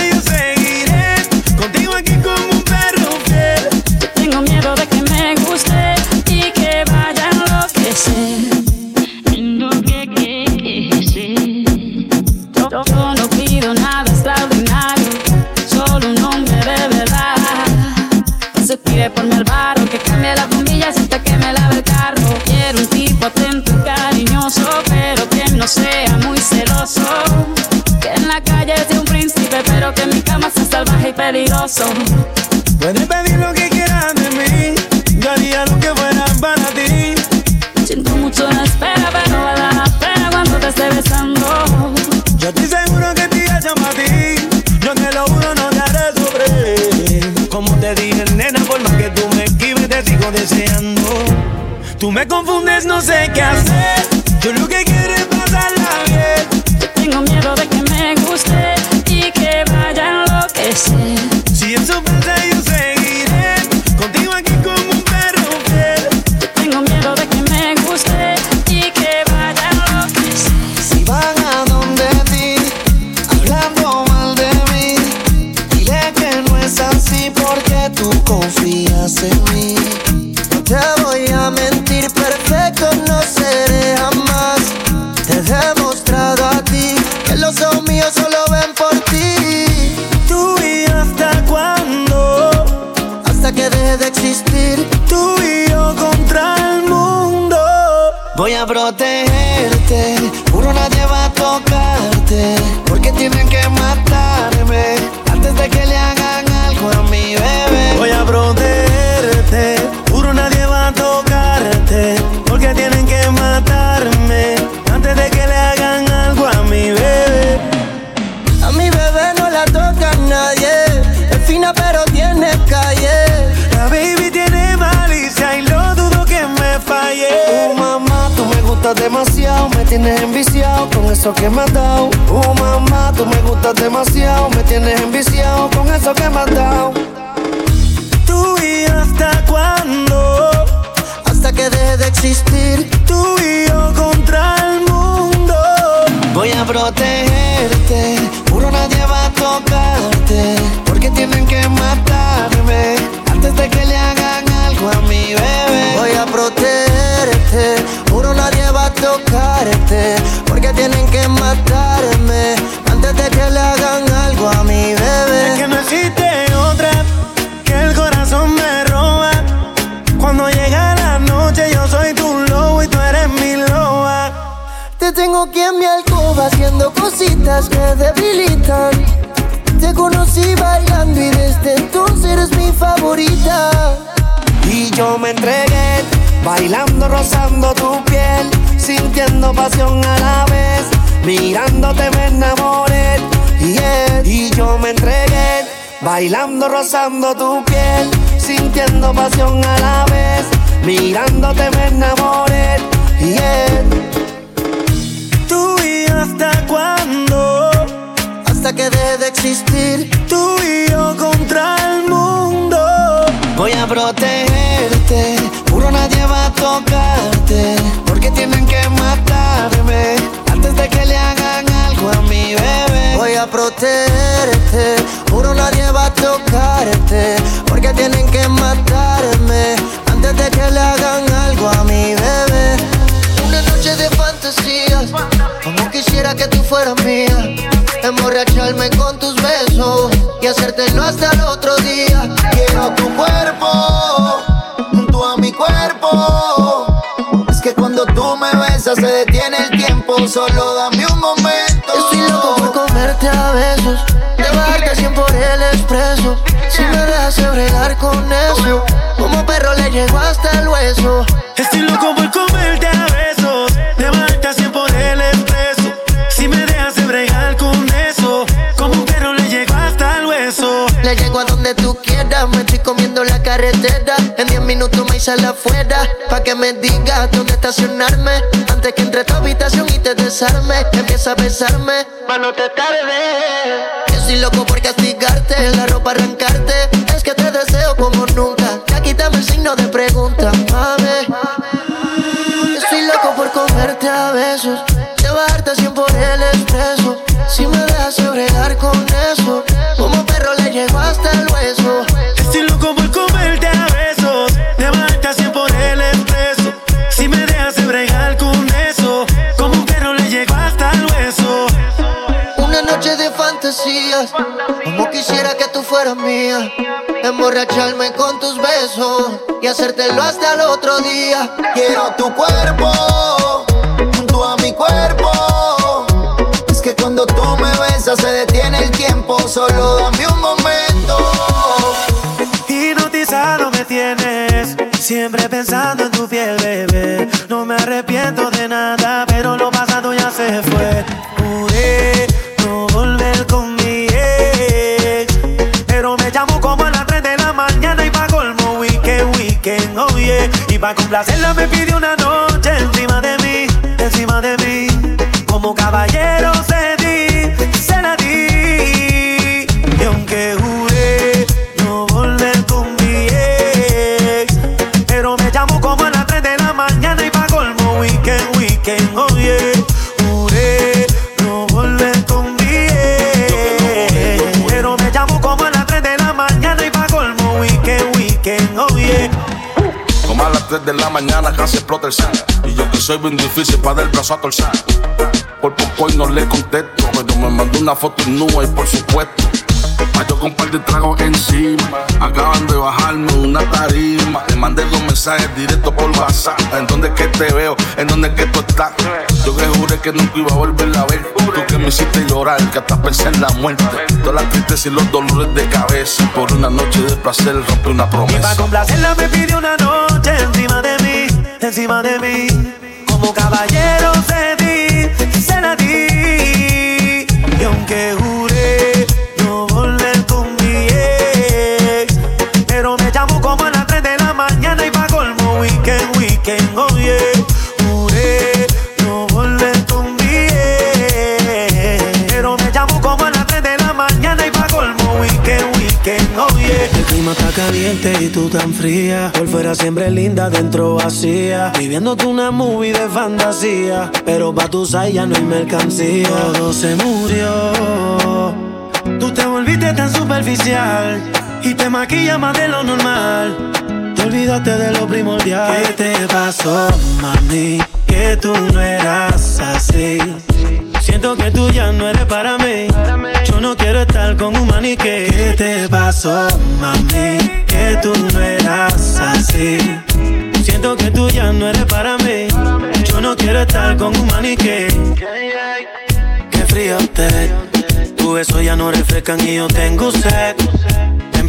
peligroso. 31.61 31.85
Puedes 32.79 33.07
pedir 33.07 33.39
lo 33.39 33.53
que 33.53 33.69
quieras 33.69 34.15
de 34.15 34.31
mí. 34.31 34.75
Yo 35.19 35.31
haría 35.31 35.65
lo 35.67 35.79
que 35.79 35.89
fuera 35.89 36.25
para 36.41 36.67
ti. 36.69 37.15
Siento 37.85 38.17
mucho 38.17 38.51
la 38.51 38.65
espera, 38.65 39.11
pero 39.13 39.43
vale 39.43 39.77
la 39.77 39.85
pena 39.99 40.31
cuando 40.31 40.59
te 40.59 40.69
esté 40.69 40.89
besando. 40.91 41.93
Yo 42.39 42.49
estoy 42.49 42.67
seguro 42.67 43.15
que 43.15 43.29
te 43.29 43.45
llamo 43.45 43.87
a 43.87 43.91
ti. 43.91 44.49
Yo 44.81 44.95
te 44.95 45.13
lo 45.13 45.27
juro, 45.27 45.55
no 45.55 45.71
te 45.71 45.81
haré 45.81 46.13
sufrir. 46.17 47.49
Como 47.49 47.75
te 47.77 47.95
dije, 47.95 48.25
nena, 48.37 48.61
por 48.61 48.81
más 48.81 48.93
que 48.93 49.11
tú 49.11 49.29
me 49.37 49.45
esquives, 49.45 49.89
te 49.89 50.03
sigo 50.05 50.31
deseando. 50.31 51.25
Tú 51.99 52.11
me 52.11 52.27
confundes, 52.27 52.87
no 52.87 53.01
sé 53.01 53.31
qué 53.35 53.43
hacer. 53.43 54.07
Yo 54.41 54.53
lo 54.55 54.67
que 54.67 54.85
quiero 54.85 55.00
a 98.55 98.67
protegerte. 98.67 100.17
Juro 100.53 100.73
nadie 100.73 101.05
va 101.07 101.27
a 101.27 101.33
tocarte. 101.33 102.57
Porque 102.87 103.13
tienen 103.13 103.49
que 103.49 103.69
matarme 103.69 104.97
antes 105.31 105.55
de 105.55 105.69
que 105.69 105.87
le 105.87 105.97
hagan 105.97 106.53
algo 106.53 106.91
a 106.91 107.03
mi 107.11 107.35
bebé. 107.35 107.60
Gustas 128.91 129.05
demasiado. 129.05 129.69
Me 129.71 129.85
tienes 129.85 130.21
enviciado 130.21 130.89
con 130.91 131.05
eso 131.07 131.33
que 131.35 131.49
me 131.49 131.63
has 131.63 131.73
dado. 131.73 132.11
Oh 132.31 132.55
mamá, 132.55 133.13
tú 133.17 133.25
me 133.27 133.37
gustas 133.43 133.75
demasiado, 133.75 134.49
me 134.51 134.63
tienes 134.65 135.01
enviciado 135.01 135.71
con 135.71 135.87
eso 135.89 136.13
que 136.15 136.29
me 136.29 136.41
has 136.41 136.55
dado. 136.55 136.93
Tú 138.27 138.57
y 138.59 138.87
yo 138.87 138.99
hasta 138.99 139.45
cuándo? 139.47 140.51
Hasta 141.25 141.53
que 141.53 141.71
deje 141.71 141.97
de 141.99 142.07
existir. 142.07 142.91
Tú 143.07 143.37
y 143.39 143.69
yo 143.69 143.93
contra 143.95 144.57
el 144.57 144.81
mundo. 144.91 145.55
Voy 146.35 146.51
a 146.53 146.65
protegerte, 146.65 148.17
puro 148.47 148.71
nadie 148.71 149.05
va 149.07 149.27
a 149.27 149.31
tocarte, 149.31 150.57
porque 150.87 151.11
tienen 151.11 151.47
que 151.47 151.69
matarme 151.69 152.97
antes 153.31 153.55
de 153.57 153.69
que 153.69 153.85
le 153.85 153.97
hagan 153.97 154.50
a 154.89 155.01
mi 155.03 155.35
bebé. 155.35 155.97
Voy 155.97 156.13
a 156.13 156.25
protegerte, 156.27 157.85
puro 158.07 158.33
nadie 158.33 158.71
va 158.71 158.87
a 158.87 158.95
tocarte, 158.95 160.17
porque 160.47 160.73
tienen 160.73 161.07
que 161.11 161.29
matarme 161.29 162.55
antes 162.91 163.17
de 163.17 163.29
que 163.31 163.51
le 163.51 163.59
hagan 163.59 164.11
algo 164.13 164.49
a 164.49 164.65
mi 164.65 164.95
bebé. 164.95 165.53
Es 165.53 165.59
que 165.59 165.69
no 165.69 165.79
existe 165.79 166.55
otra 166.55 166.91
que 167.65 167.75
el 167.75 167.95
corazón 167.95 168.55
me 168.55 168.85
roba. 168.85 169.31
Cuando 170.19 170.49
llega 170.49 170.95
la 170.95 171.19
noche 171.19 171.71
yo 171.73 171.87
soy 171.89 172.15
tu 172.15 172.39
lobo 172.49 172.83
y 172.83 172.89
tú 172.89 172.99
eres 172.99 173.29
mi 173.29 173.57
loba. 173.57 174.33
Te 174.99 175.13
tengo 175.13 175.43
aquí 175.43 175.61
en 175.61 175.79
mi 175.79 175.85
alcoba 175.85 176.47
haciendo 176.47 176.93
cositas 176.93 177.69
que 177.69 177.95
debilitan. 177.97 178.93
Te 179.79 179.93
conocí 179.95 180.55
bailando 180.55 181.21
y 181.21 181.31
desde 181.31 181.77
entonces 181.77 182.31
eres 182.31 182.57
mi 182.57 182.73
favorita. 182.73 184.10
Y 184.65 184.91
yo 184.91 185.19
me 185.19 185.31
entregué, 185.31 186.05
bailando, 186.45 187.09
rozando 187.09 187.75
tu 187.75 188.05
piel, 188.05 188.51
sintiendo 188.77 189.53
pasión 189.53 190.05
a 190.05 190.19
la 190.19 190.45
vez. 190.47 190.87
Mirándote 191.25 192.11
me 192.17 192.27
enamoré, 192.27 193.19
yeah. 193.61 194.23
y 194.25 194.51
yo 194.51 194.79
me 194.79 194.91
entregué, 194.91 195.67
bailando, 196.01 196.69
rozando 196.69 197.35
tu 197.35 197.65
piel, 197.65 198.11
sintiendo 198.39 199.13
pasión 199.13 199.65
a 199.65 199.79
la 199.79 200.05
vez. 200.07 200.47
Mirándote 200.85 201.71
me 201.77 201.89
enamoré, 201.89 202.79
yeah. 203.21 203.85
Tú 205.49 205.77
y 205.83 206.11
hasta 206.11 206.67
cuándo? 206.67 207.71
hasta 208.61 208.75
que 208.75 208.91
deje 208.91 209.19
de 209.19 209.29
existir. 209.29 210.11
Tú 210.29 210.57
y 210.63 210.91
yo 210.91 211.10
porque 218.07 218.31
tienen 218.31 218.67
que 218.67 218.89
matarme 218.91 220.17
antes 220.51 220.75
de 220.77 220.89
que 220.89 221.07
le 221.07 221.17
hagan 221.17 221.67
algo 221.73 222.11
a 222.11 222.23
mi 222.23 222.55
bebé. 222.55 223.17
Voy 223.17 223.35
a 223.35 223.47
protegerte, 223.47 224.97
puro 225.27 225.55
nadie 225.55 225.91
va 225.91 226.07
a 226.07 226.15
tocarte, 226.15 227.37
porque 227.67 227.93
tienen 227.95 228.27
que 228.31 228.49
matarme 228.49 229.77
antes 230.07 230.37
de 230.37 230.51
que 230.51 230.71
le 230.71 230.81
hagan 230.81 231.33
algo 231.33 231.69
a 231.69 231.85
mi 231.85 232.15
bebé. 232.15 232.77
Una 233.47 233.63
noche 233.63 233.97
de 233.97 234.09
fantasías, 234.11 235.11
como 235.65 235.91
quisiera 235.91 236.35
que 236.35 236.47
tú 236.49 236.63
fueras 236.63 236.97
mía. 237.05 237.57
Emborracharme 238.03 238.89
con 238.91 239.19
tus 239.19 239.35
besos 239.43 240.11
y 240.41 240.47
hacértelo 240.47 241.03
hasta 241.03 241.31
el 241.33 241.41
otro 241.43 241.77
día. 241.77 242.29
Quiero 242.53 242.91
tu 242.95 243.15
cuerpo 243.15 244.20
se 248.95 249.07
detiene 249.07 249.57
el 249.59 249.71
tiempo. 249.71 250.27
Solo 250.27 250.75
dame 250.75 251.07
un 251.07 251.21
momento. 251.21 251.93
Estoy 251.95 252.29
loco 252.31 252.57
por 252.57 252.73
comerte 252.73 253.29
a 253.29 253.53
besos. 253.53 254.01
Llevarte 254.37 254.97
100 254.97 255.15
por 255.15 255.35
el 255.35 255.63
expreso. 255.63 256.37
Si 256.69 256.83
me 256.83 256.97
dejas 256.97 257.53
bregar 257.53 257.97
con 257.99 258.33
eso. 258.33 258.85
Como 259.17 259.45
perro 259.47 259.75
le 259.75 259.91
llego 259.91 260.19
hasta 260.19 260.51
el 260.59 260.69
hueso. 260.69 261.25
Hice 275.21 275.33
afuera, 275.47 276.09
pa' 276.31 276.43
que 276.43 276.55
me 276.55 276.73
digas 276.73 277.31
dónde 277.33 277.53
estacionarme. 277.53 278.33
Antes 278.73 278.95
que 278.95 279.03
entre 279.03 279.21
a 279.21 279.25
tu 279.25 279.35
habitación 279.35 279.87
y 279.91 279.99
te 279.99 280.15
desarme, 280.15 280.77
empieza 280.95 281.33
a 281.33 281.35
besarme, 281.35 282.07
pa' 282.27 282.39
no 282.39 282.55
te 282.55 282.67
tarde. 282.71 283.21
Yo 284.09 284.15
estoy 284.15 284.37
loco 284.37 284.65
por 284.65 284.81
castigarte, 284.81 285.77
la 285.77 285.87
ropa 285.89 286.13
arrancarte. 286.13 286.73
Es 287.15 287.23
que 287.23 287.35
te 287.35 287.51
deseo 287.51 287.95
como 287.97 288.25
nunca, 288.35 288.81
ya 288.87 289.03
quítame 289.03 289.37
el 289.37 289.45
signo 289.45 289.77
de 289.77 289.89
pregunta, 289.89 290.53
mami. 290.73 291.27
Estoy 292.79 293.03
loco 293.03 293.35
por 293.37 293.51
comerte 293.53 294.09
a 294.09 294.33
besos, 294.33 294.81
llevarte 295.23 295.75
100 295.75 295.93
por 295.93 296.11
el 296.11 296.43
expreso. 296.55 297.23
Si 297.47 297.67
me 297.67 297.80
fantasías, 313.81 314.33
como 314.85 315.11
quisiera 315.11 315.55
que 315.55 315.67
tú 315.69 315.83
fueras 315.83 316.17
mía. 316.17 316.73
Emborracharme 317.23 318.13
con 318.13 318.39
tus 318.41 318.57
besos 318.57 319.33
y 319.63 319.67
hacértelo 319.67 320.23
hasta 320.23 320.55
el 320.55 320.61
otro 320.61 320.99
día. 321.01 321.55
Quiero 321.75 322.15
tu 322.17 322.35
cuerpo 322.35 322.93
junto 324.17 324.45
a 324.45 324.57
mi 324.57 324.73
cuerpo. 324.73 325.31
Es 326.69 326.81
que 326.81 326.95
cuando 326.95 327.27
tú 327.27 327.43
me 327.57 327.71
besas 327.79 328.19
se 328.21 328.29
detiene 328.29 328.85
el 328.85 328.91
tiempo. 328.91 329.39
Solo 329.49 329.90
soy 383.11 383.19
bien 383.19 383.37
difícil 383.37 383.77
para 383.81 383.97
dar 383.97 384.05
el 384.05 384.11
brazo 384.13 384.35
a 384.35 384.41
torcer. 384.41 384.67
Por 385.61 385.75
poco 385.75 386.09
y 386.13 386.17
no 386.17 386.29
le 386.29 386.47
contesto, 386.47 387.11
pero 387.13 387.37
me 387.41 387.51
mandó 387.51 387.81
una 387.81 387.97
foto 387.97 388.23
nube 388.29 388.63
y 388.63 388.67
por 388.69 388.87
supuesto. 388.87 389.43
Yo 390.29 390.39
con 390.39 390.51
un 390.51 390.55
par 390.55 390.71
de 390.71 390.79
tragos 390.79 391.21
encima. 391.21 392.05
Acaban 392.21 392.69
de 392.69 392.77
bajarme 392.77 393.33
una 393.33 393.69
tarima. 393.69 394.45
Le 394.49 394.55
mandé 394.55 394.85
dos 394.85 395.03
mensajes 395.03 395.49
directos 395.57 395.93
por 395.93 396.09
WhatsApp. 396.17 396.61
¿En 396.73 396.87
dónde 396.87 397.09
es 397.09 397.15
que 397.15 397.27
te 397.27 397.53
veo? 397.53 397.75
¿En 397.97 398.07
dónde 398.07 398.29
es 398.29 398.35
que 398.35 398.47
tú 398.47 398.61
estás? 398.61 398.93
Yo 399.45 399.57
que 399.57 399.67
juré 399.67 399.99
que 399.99 400.13
nunca 400.13 400.39
iba 400.39 400.53
a 400.53 400.55
volverla 400.55 401.01
a 401.01 401.07
ver. 401.07 401.35
Tú 401.37 401.67
que 401.67 401.79
me 401.79 401.89
hiciste 401.89 402.25
llorar, 402.29 402.61
que 402.71 402.79
hasta 402.79 403.03
pensé 403.03 403.27
en 403.27 403.41
la 403.41 403.49
muerte. 403.55 403.85
Todas 404.23 404.41
las 404.41 404.53
tristezas 404.53 404.87
y 404.87 404.91
los 404.91 405.11
dolores 405.11 405.53
de 405.53 405.67
cabeza. 405.69 406.31
Por 406.33 406.53
una 406.53 406.71
noche 406.71 407.01
de 407.03 407.17
placer 407.17 407.57
rompí 407.57 407.89
una 407.91 408.05
Y 408.05 408.07
pa' 408.07 408.11
promesa. 408.11 408.57
complacerla 408.57 409.17
me 409.17 409.29
pidió 409.31 409.59
una 409.59 409.77
noche 409.79 410.31
encima 410.45 410.81
de 410.81 410.97
mí, 411.03 411.45
encima 411.61 412.03
de 412.05 412.19
mí. 412.21 412.80
Caballero 413.33 414.13
cedí, 414.27 415.09
se 415.41 415.61
la 415.61 415.77
di. 415.77 417.27
Y 417.59 417.65
aunque 417.65 418.10
caliente 437.53 438.13
y 438.21 438.29
tú 438.29 438.49
tan 438.49 438.73
fría. 438.73 439.31
Por 439.33 439.49
fuera 439.49 439.75
siempre 439.75 440.11
linda, 440.11 440.51
dentro 440.51 440.95
vacía. 440.95 441.73
Viviéndote 441.79 442.27
una 442.27 442.51
movie 442.51 442.93
de 442.93 443.09
fantasía. 443.09 444.11
Pero 444.25 444.55
pa' 444.55 444.69
tu 444.69 444.85
ya 444.87 445.27
no 445.27 445.37
hay 445.37 445.45
mercancía. 445.45 446.29
Todo 446.29 446.73
se 446.73 446.95
murió. 446.97 448.55
Tú 449.19 449.31
te 449.33 449.47
volviste 449.47 449.93
tan 449.93 450.13
superficial. 450.13 451.23
Y 451.63 451.75
te 451.75 451.91
maquillas 451.91 452.39
más 452.39 452.57
de 452.57 452.69
lo 452.69 452.83
normal. 452.83 453.73
Te 454.15 454.23
olvidaste 454.23 454.77
de 454.77 454.93
lo 454.93 455.07
primordial. 455.07 455.77
¿Qué 455.83 455.93
te 455.93 456.27
pasó, 456.27 456.89
mami? 457.21 457.81
Que 458.07 458.37
tú 458.37 458.53
no 458.73 458.81
eras 458.81 459.61
así. 459.61 460.19
Siento 461.21 461.37
que 461.45 461.51
tú 461.51 461.71
ya 461.71 461.93
no 461.93 462.09
eres 462.09 462.25
para 462.25 462.57
mí. 462.57 462.87
Yo 463.45 463.61
no 463.61 463.77
quiero 463.77 464.01
estar 464.01 464.35
con 464.39 464.57
un 464.57 464.67
maniquí. 464.67 465.27
¿Qué 465.29 465.55
te 465.55 465.87
pasó, 465.87 466.49
mami? 466.81 467.37
Que 467.67 467.99
tú 468.01 468.11
no 468.33 468.41
eras 468.41 469.21
así. 469.21 469.77
Siento 470.63 470.97
que 470.97 471.11
tú 471.11 471.29
ya 471.29 471.53
no 471.53 471.69
eres 471.69 471.85
para 471.85 472.17
mí. 472.17 472.49
Yo 473.05 473.21
no 473.21 473.37
quiero 473.37 473.61
estar 473.61 473.99
con 473.99 474.17
un 474.17 474.27
maniquí. 474.29 474.87
Qué 476.51 476.65
frío 476.67 476.97
usted. 476.97 477.51
Tu 478.17 478.33
besos 478.33 478.65
ya 478.65 478.75
no 478.75 478.91
refrescan 478.91 479.47
y 479.47 479.57
yo 479.57 479.69
tengo 479.69 480.11
sed. 480.11 480.57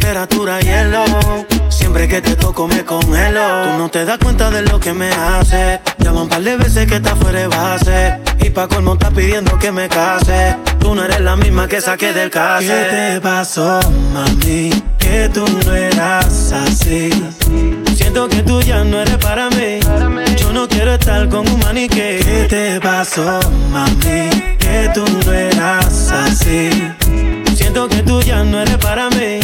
Temperatura 0.02 0.58
hielo. 0.58 1.04
Siempre 1.68 2.08
que 2.08 2.20
te 2.20 2.34
toco 2.34 2.66
me 2.66 2.84
congelo. 2.84 3.40
Tú 3.62 3.78
no 3.78 3.88
te 3.88 4.04
das 4.04 4.18
cuenta 4.18 4.50
de 4.50 4.62
lo 4.62 4.80
que 4.80 4.92
me 4.92 5.08
hace. 5.08 5.80
Llama 5.98 6.22
un 6.22 6.28
par 6.28 6.42
de 6.42 6.56
veces 6.56 6.88
que 6.88 6.96
está 6.96 7.14
fuera 7.14 7.38
de 7.38 7.46
base. 7.46 8.18
Y 8.40 8.50
pa' 8.50 8.66
colmo 8.66 8.94
está 8.94 9.12
pidiendo 9.12 9.56
que 9.60 9.70
me 9.70 9.88
case. 9.88 10.56
Tú 10.80 10.96
no 10.96 11.04
eres 11.04 11.20
la 11.20 11.36
misma 11.36 11.68
que 11.68 11.80
saqué 11.80 12.12
del 12.12 12.30
case. 12.30 12.66
¿Qué 12.66 12.96
te 12.96 13.20
pasó, 13.20 13.78
mami? 14.12 14.72
Que 14.98 15.30
tú 15.32 15.44
no 15.64 15.72
eras 15.72 16.52
así. 16.52 17.10
Siento 17.94 18.28
que 18.28 18.42
tú 18.42 18.60
ya 18.60 18.82
no 18.82 19.00
eres 19.00 19.18
para 19.18 19.50
mí. 19.50 19.78
Yo 20.36 20.52
no 20.52 20.66
quiero 20.66 20.94
estar 20.94 21.28
con 21.28 21.48
un 21.48 21.60
maniquí. 21.60 22.18
¿Qué 22.24 22.46
te 22.50 22.80
pasó, 22.80 23.38
mami? 23.70 24.28
Que 24.58 24.90
tú 24.92 25.04
no 25.24 25.32
eras 25.32 26.10
así. 26.10 26.90
Siento 27.54 27.88
que 27.88 28.02
tú 28.02 28.20
ya 28.20 28.42
no 28.42 28.60
eres 28.60 28.78
para 28.78 29.08
mí. 29.10 29.38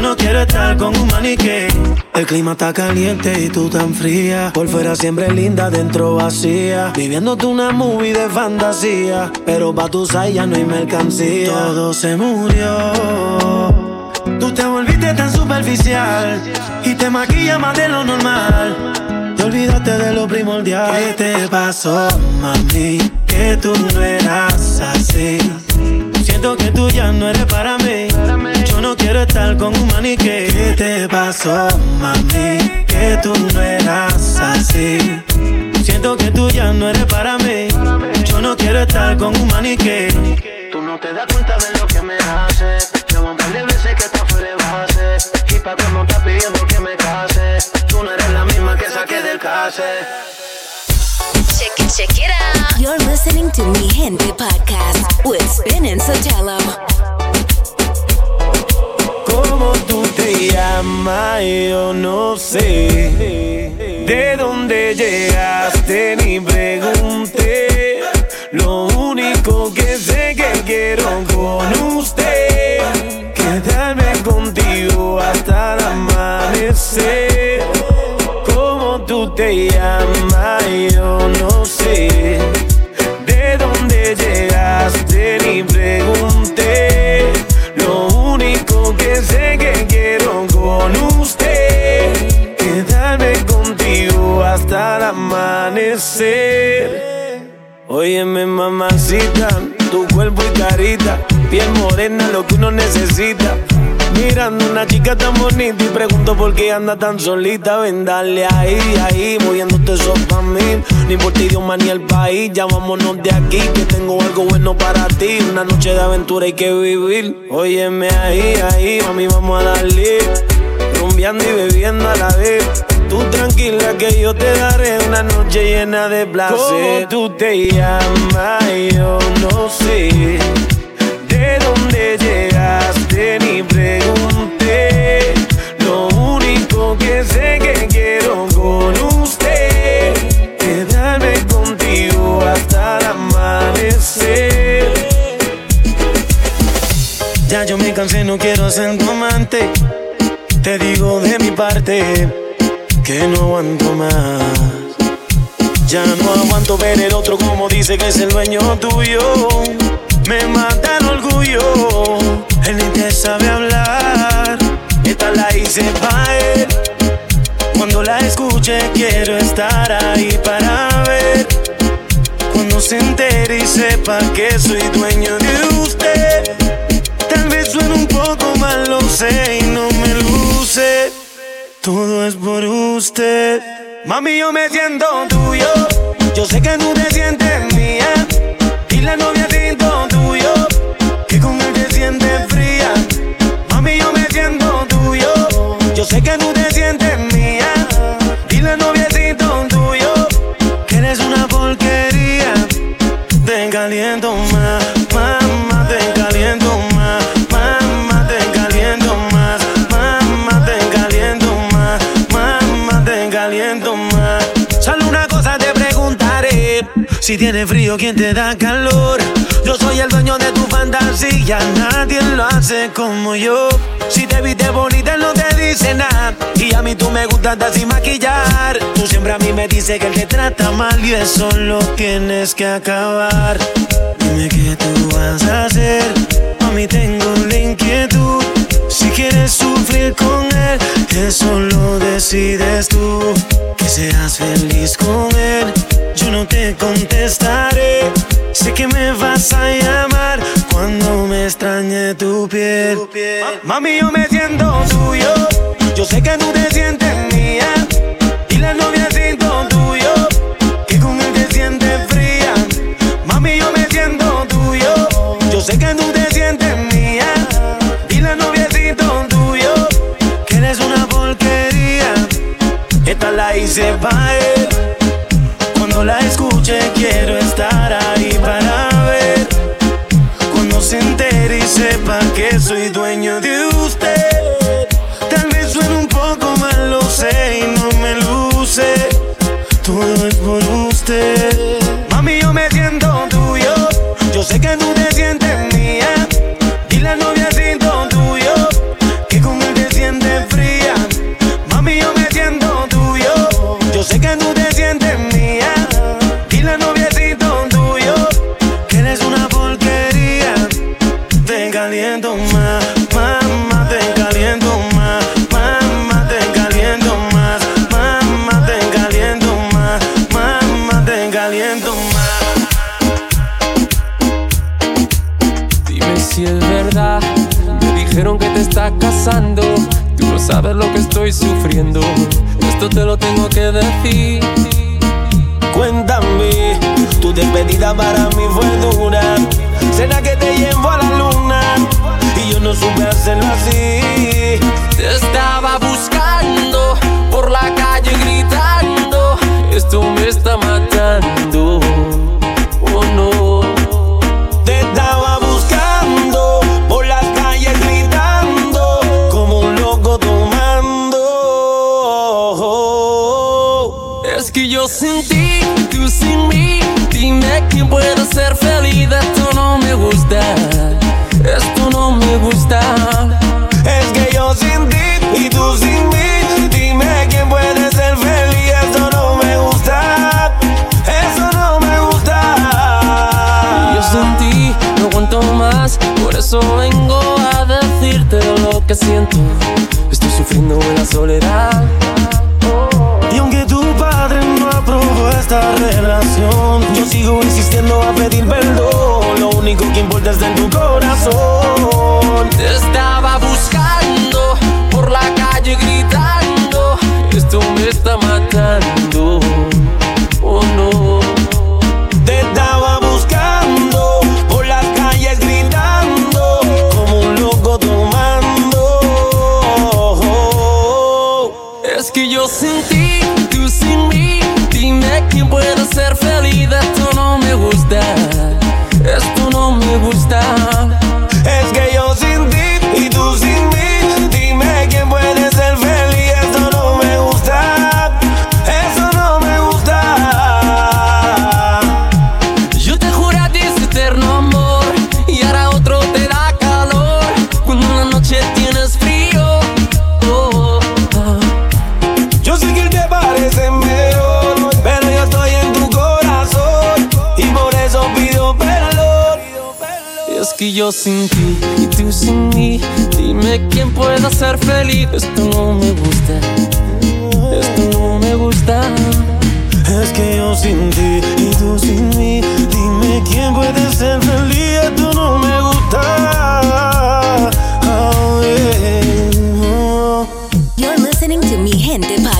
No 0.00 0.16
quiero 0.16 0.40
estar 0.40 0.76
con 0.76 0.96
un 0.96 1.08
maniquí. 1.08 1.68
El 2.14 2.26
clima 2.26 2.52
está 2.52 2.72
caliente 2.72 3.32
y 3.38 3.48
tú 3.48 3.68
tan 3.68 3.94
fría. 3.94 4.50
Por 4.52 4.66
fuera 4.66 4.96
siempre 4.96 5.30
linda, 5.30 5.68
dentro 5.70 6.16
vacía. 6.16 6.92
Viviéndote 6.96 7.46
una 7.46 7.70
movie 7.70 8.14
de 8.14 8.28
fantasía. 8.28 9.30
Pero 9.44 9.74
pa' 9.74 9.88
tu 9.88 10.06
ya 10.06 10.46
no 10.46 10.56
hay 10.56 10.64
mercancía. 10.64 11.52
Todo 11.52 11.92
se 11.92 12.16
murió. 12.16 12.92
Tú 14.38 14.50
te 14.52 14.64
volviste 14.64 15.12
tan 15.14 15.30
superficial. 15.30 16.40
Y 16.82 16.94
te 16.94 17.10
maquillas 17.10 17.60
más 17.60 17.76
de 17.76 17.88
lo 17.88 18.02
normal. 18.02 19.34
Te 19.36 19.44
olvidaste 19.44 19.98
de 19.98 20.14
lo 20.14 20.26
primordial. 20.26 20.92
¿Qué 20.92 21.12
te 21.14 21.48
pasó, 21.48 22.08
mami? 22.40 22.98
Que 23.26 23.56
tú 23.60 23.72
no 23.94 24.02
eras 24.02 24.80
así. 24.80 25.38
Siento 26.24 26.56
que 26.56 26.70
tú 26.70 26.88
ya 26.88 27.12
no 27.12 27.28
eres 27.28 27.44
para 27.44 27.76
mí. 27.78 28.08
Yo 28.80 28.88
no 28.88 28.96
quiero 28.96 29.20
estar 29.20 29.58
con 29.58 29.76
un 29.76 29.88
maniquí. 29.88 30.24
¿Qué 30.24 30.74
te 30.74 31.06
pasó, 31.06 31.68
mami? 32.00 32.86
Que 32.86 33.20
tú 33.22 33.34
no 33.52 33.60
eras 33.60 34.40
así. 34.40 35.22
Siento 35.84 36.16
que 36.16 36.30
tú 36.30 36.48
ya 36.48 36.72
no 36.72 36.88
eres 36.88 37.04
para 37.04 37.36
mí. 37.36 37.68
Yo 38.24 38.40
no 38.40 38.56
quiero 38.56 38.80
estar 38.80 39.18
con 39.18 39.36
un 39.36 39.48
maniquí. 39.48 40.08
Tú 40.72 40.80
no 40.80 40.98
te 40.98 41.12
das 41.12 41.26
cuenta 41.30 41.58
de 41.58 41.78
lo 41.78 41.86
que 41.88 42.00
me 42.00 42.16
hace. 42.16 42.78
Llevo 43.12 43.32
un 43.32 43.36
par 43.36 43.52
de 43.52 43.64
veces 43.64 43.94
que 43.96 44.04
estás 44.04 44.22
fuera 44.26 44.48
de 44.48 44.54
base. 44.54 45.30
Y 45.54 45.58
pa' 45.58 45.76
no 45.92 46.00
estás 46.00 46.20
pidiendo 46.20 46.66
que 46.66 46.80
me 46.80 46.96
case. 46.96 47.58
Tú 47.86 48.02
no 48.02 48.10
eres 48.10 48.30
la 48.30 48.46
misma 48.46 48.78
que 48.78 48.88
saqué 48.88 49.20
del 49.20 49.38
case. 49.38 49.82
Check 51.58 51.78
it, 51.80 51.90
check 51.94 52.16
it 52.16 52.30
out. 52.30 52.80
You're 52.80 52.96
listening 53.10 53.50
to 53.50 53.62
Mi 53.72 53.90
Gente 53.90 54.32
Podcast 54.38 55.26
with 55.26 55.42
Spin 55.50 55.84
and 55.84 56.00
Sotelo. 56.00 57.09
¿Cómo 59.60 59.74
tú 59.86 60.02
te 60.16 60.48
llamas? 60.48 61.42
Yo 61.42 61.92
no 61.92 62.34
sé. 62.38 63.70
¿De 64.06 64.34
dónde 64.38 64.94
llegaste? 64.94 66.16
Ni 66.16 66.40
pregunté. 66.40 68.00
Lo 68.52 68.86
único 68.86 69.70
que 69.74 69.98
sé 69.98 70.34
que 70.34 70.62
quiero 70.64 71.04
con 71.34 71.94
usted. 71.94 72.78
Quedarme 73.34 74.10
contigo 74.24 75.20
hasta 75.20 75.74
el 75.74 75.84
amanecer. 75.84 77.62
¿Cómo 78.46 79.02
tú 79.02 79.34
te 79.34 79.68
llamas? 79.68 80.64
Yo 80.90 81.28
no 81.38 81.66
sé. 81.66 81.79
Amanecer. 96.00 97.50
Óyeme, 97.88 98.46
mamacita, 98.46 99.48
tu 99.90 100.06
cuerpo 100.14 100.42
y 100.42 100.58
carita, 100.58 101.18
piel 101.50 101.68
morena, 101.74 102.30
lo 102.32 102.46
que 102.46 102.54
uno 102.54 102.70
necesita. 102.70 103.56
Mirando 104.14 104.64
una 104.70 104.86
chica 104.86 105.16
tan 105.16 105.34
bonita 105.34 105.84
y 105.84 105.88
pregunto 105.88 106.36
por 106.36 106.54
qué 106.54 106.72
anda 106.72 106.96
tan 106.96 107.18
solita. 107.18 107.78
Ven, 107.78 108.04
dale 108.04 108.46
ahí, 108.46 108.78
ahí, 109.02 109.38
moviéndote 109.44 109.94
eso 109.94 110.14
pa' 110.28 110.42
mí. 110.42 110.82
Ni 111.08 111.16
por 111.16 111.32
ti, 111.32 111.44
idioma 111.44 111.76
ni 111.76 111.90
el 111.90 112.00
país, 112.02 112.50
ya 112.52 112.66
de 112.66 113.30
aquí, 113.30 113.60
que 113.74 113.84
tengo 113.84 114.20
algo 114.22 114.44
bueno 114.44 114.76
para 114.76 115.06
ti. 115.06 115.38
Una 115.50 115.64
noche 115.64 115.92
de 115.92 116.00
aventura 116.00 116.46
hay 116.46 116.54
que 116.54 116.72
vivir. 116.72 117.46
Óyeme 117.50 118.08
ahí, 118.08 118.54
ahí, 118.72 119.00
mami, 119.06 119.26
vamos 119.26 119.60
a 119.60 119.64
darle. 119.64 120.18
Rumbeando 120.98 121.44
y 121.44 121.52
bebiendo 121.52 122.08
a 122.08 122.16
la 122.16 122.28
vez. 122.36 122.64
Tú 123.10 123.18
tranquila 123.24 123.98
que 123.98 124.20
yo 124.20 124.32
te 124.32 124.56
daré 124.56 124.96
una 125.08 125.24
noche 125.24 125.64
llena 125.64 126.08
de 126.08 126.26
placer. 126.26 126.56
¿Cómo 126.56 127.08
tú 127.08 127.30
te 127.36 127.66
llamas? 127.66 128.62
Yo 128.94 129.18
no 129.40 129.68
sé. 129.68 130.38
¿De 131.26 131.58
dónde 131.58 132.16
llegaste? 132.16 133.40
Ni 133.40 133.64
pregunté. 133.64 135.34
Lo 135.80 136.06
único 136.06 136.96
que 136.98 137.24
sé 137.24 137.58
que 137.60 137.88
quiero 137.88 138.46
con 138.54 138.94
usted. 139.20 140.14
Quedarme 140.56 141.34
contigo 141.52 142.40
hasta 142.46 142.98
el 142.98 143.06
amanecer. 143.06 144.86
Ya 147.48 147.64
yo 147.64 147.76
me 147.76 147.92
cansé, 147.92 148.22
no 148.22 148.38
quiero 148.38 148.70
ser 148.70 148.96
tu 148.98 149.10
amante. 149.10 149.68
Te 150.62 150.78
digo 150.78 151.18
de 151.18 151.40
mi 151.40 151.50
parte 151.50 152.39
que 153.10 153.26
no 153.26 153.40
aguanto 153.40 153.92
más. 153.94 154.40
Ya 155.88 156.04
no 156.06 156.32
aguanto 156.32 156.78
ver 156.78 157.00
el 157.00 157.12
otro 157.12 157.36
como 157.36 157.68
dice 157.68 157.98
que 157.98 158.06
es 158.06 158.18
el 158.18 158.28
dueño 158.28 158.60
tuyo. 158.78 159.48
Me 160.28 160.46
mata 160.46 160.98
el 160.98 161.06
orgullo, 161.06 162.18
él 162.66 162.76
ni 162.76 162.84
te 162.92 163.10
sabe 163.10 163.48
hablar. 163.48 164.58
Esta 165.04 165.30
la 165.32 165.56
hice 165.56 165.82
pa' 166.00 166.24
él. 166.54 166.68
Cuando 167.76 168.00
la 168.04 168.18
escuche 168.20 168.78
quiero 168.94 169.36
estar 169.38 169.90
ahí 169.90 170.38
para 170.44 171.02
ver. 171.08 171.48
Cuando 172.52 172.80
se 172.80 172.98
entere 172.98 173.58
y 173.58 173.66
sepa 173.66 174.20
que 174.36 174.56
soy 174.56 174.82
dueño 174.94 175.36
de 175.36 175.78
usted. 175.80 176.44
Tal 177.28 177.48
vez 177.48 177.72
suene 177.72 177.92
un 177.92 178.06
poco 178.06 178.54
mal, 178.58 178.88
lo 178.88 179.00
sé 179.00 179.58
y 179.62 179.64
no 179.64 179.88
me 180.00 180.14
luce. 180.14 181.19
Todo 181.82 182.26
es 182.26 182.34
por 182.34 182.62
usted. 182.62 183.62
Mami, 184.04 184.36
yo 184.36 184.52
me 184.52 184.68
siento 184.68 185.06
tuyo. 185.30 185.66
Yo 186.36 186.44
sé 186.44 186.60
que 186.60 186.76
tú 186.76 186.92
te 186.92 187.10
sientes 187.10 187.74
mía. 187.74 188.06
Y 188.90 188.96
la 189.00 189.16
novia 189.16 189.46
siento 189.48 190.06
tuyo. 190.08 190.52
Que 191.26 191.40
con 191.40 191.58
él 191.58 191.72
te 191.72 191.90
sientes 191.94 192.46
fría. 192.48 192.92
Mami, 193.70 193.96
yo 193.96 194.12
me 194.12 194.26
siento 194.26 194.84
tuyo. 194.90 195.32
Yo 195.94 196.04
sé 196.04 196.20
que 196.20 196.36
tú 196.36 196.52
te 196.52 196.70
sientes 196.70 197.18
mía. 197.32 197.72
Y 198.50 198.60
la 198.60 198.76
novia 198.76 199.08
siento 199.10 199.66
tuyo. 199.70 200.12
Que 200.86 200.96
eres 200.96 201.18
una 201.20 201.48
porquería. 201.48 202.52
Te 203.46 203.70
caliento 203.70 204.36
más, 204.36 204.59
Si 217.30 217.38
tienes 217.38 217.68
frío, 217.68 217.96
¿quién 217.96 218.16
te 218.16 218.34
da 218.34 218.58
calor? 218.58 219.20
Yo 219.64 219.76
soy 219.76 220.00
el 220.00 220.08
dueño 220.08 220.36
de 220.36 220.50
tu 220.50 220.62
fantasía, 220.62 221.60
nadie 221.76 222.20
lo 222.34 222.44
hace 222.44 222.90
como 222.92 223.36
yo. 223.36 223.68
Si 224.08 224.26
te 224.26 224.42
viste 224.42 224.68
bonita, 224.70 225.16
no 225.16 225.32
te 225.32 225.54
dice 225.54 225.94
nada. 225.94 226.34
Y 226.56 226.74
a 226.74 226.82
mí 226.82 226.96
tú 226.96 227.08
me 227.12 227.26
gustas 227.26 227.56
de 227.56 227.72
sin 227.72 227.86
maquillar. 227.86 228.80
Tú 228.96 229.06
siempre 229.06 229.30
a 229.30 229.38
mí 229.38 229.52
me 229.52 229.68
dices 229.68 230.00
que 230.00 230.08
él 230.08 230.12
te 230.12 230.26
trata 230.26 230.72
mal 230.72 230.98
y 231.04 231.14
eso 231.14 231.48
lo 231.52 231.78
tienes 231.94 232.52
que 232.52 232.66
acabar. 232.66 233.56
Dime 234.18 234.48
qué 234.48 234.76
tú 234.76 235.16
vas 235.16 235.44
a 235.44 235.66
hacer. 235.66 236.02
A 236.66 236.72
mí 236.72 236.88
tengo 236.88 237.32
la 237.48 237.56
inquietud 237.56 238.09
si 239.00 239.08
quieres 239.12 239.52
sufrir 239.52 240.14
con 240.14 240.44
él, 240.44 240.78
eso 241.16 241.58
lo 241.58 241.98
decides 241.98 242.86
tú. 242.86 243.32
Que 243.78 243.88
seas 243.88 244.36
feliz 244.36 244.94
con 244.94 245.34
él, 245.36 245.72
yo 246.14 246.30
no 246.30 246.46
te 246.46 246.76
contestaré. 246.76 248.02
Sé 248.52 248.74
que 248.74 248.86
me 248.88 249.12
vas 249.12 249.54
a 249.54 249.70
llamar 249.70 250.40
cuando 250.70 251.26
me 251.26 251.46
extrañe 251.46 252.14
tu 252.14 252.46
piel. 252.46 252.98
Tu 252.98 253.08
piel. 253.08 253.42
Mami, 253.62 254.00
yo 254.00 254.12
me 254.12 254.28
siento 254.28 254.84
tuyo. 254.90 255.32
Yo 255.96 256.04
sé 256.04 256.22
que 256.22 256.36
tú 256.36 256.52
te 256.52 256.68
sientes 256.70 257.29
sigo 397.10 397.40
insistiendo 397.42 398.02
a 398.02 398.14
pedir 398.14 398.46
perdón. 398.46 399.40
Lo 399.40 399.50
único 399.50 399.84
que 399.92 400.00
importa 400.00 400.30
está 400.30 400.46
en 400.46 400.54
tu 400.54 400.70
corazón. 400.70 402.50
Te 402.50 402.76
estaba 402.76 403.38
buscando 403.38 403.79
sin 460.92 461.28
ti 461.28 461.58
y 461.78 461.86
tú 461.86 462.10
sin 462.10 462.48
mí. 462.50 462.80
Dime 463.16 463.60
quién 463.70 463.92
puede 463.92 464.30
ser 464.30 464.58
feliz. 464.58 465.08
Esto 465.12 465.44
no 465.44 465.74
me 465.74 465.92
gusta, 465.92 466.40
esto 467.52 467.98
no 467.98 468.18
me 468.18 468.34
gusta. 468.34 468.82
Es 470.02 470.10
que 470.12 470.36
yo 470.36 470.54
sin 470.54 470.90
ti 470.90 471.20
y 471.38 471.54
tú 471.56 471.78
sin 471.78 472.08
mí. 472.10 472.40
Dime 472.70 473.22
quién 473.30 473.54
puede 473.54 473.92
ser 473.92 474.20
feliz. 474.22 474.80
Esto 474.84 475.12
no 475.12 475.38
me 475.38 475.60
gusta. 475.60 476.00
Oh, 477.84 478.42
yeah. 478.42 480.26
You're 480.76 480.98
listening 480.98 481.40
to 481.42 481.58
Mi 481.58 481.72
Gente 481.72 482.16
Podcast. 482.16 482.39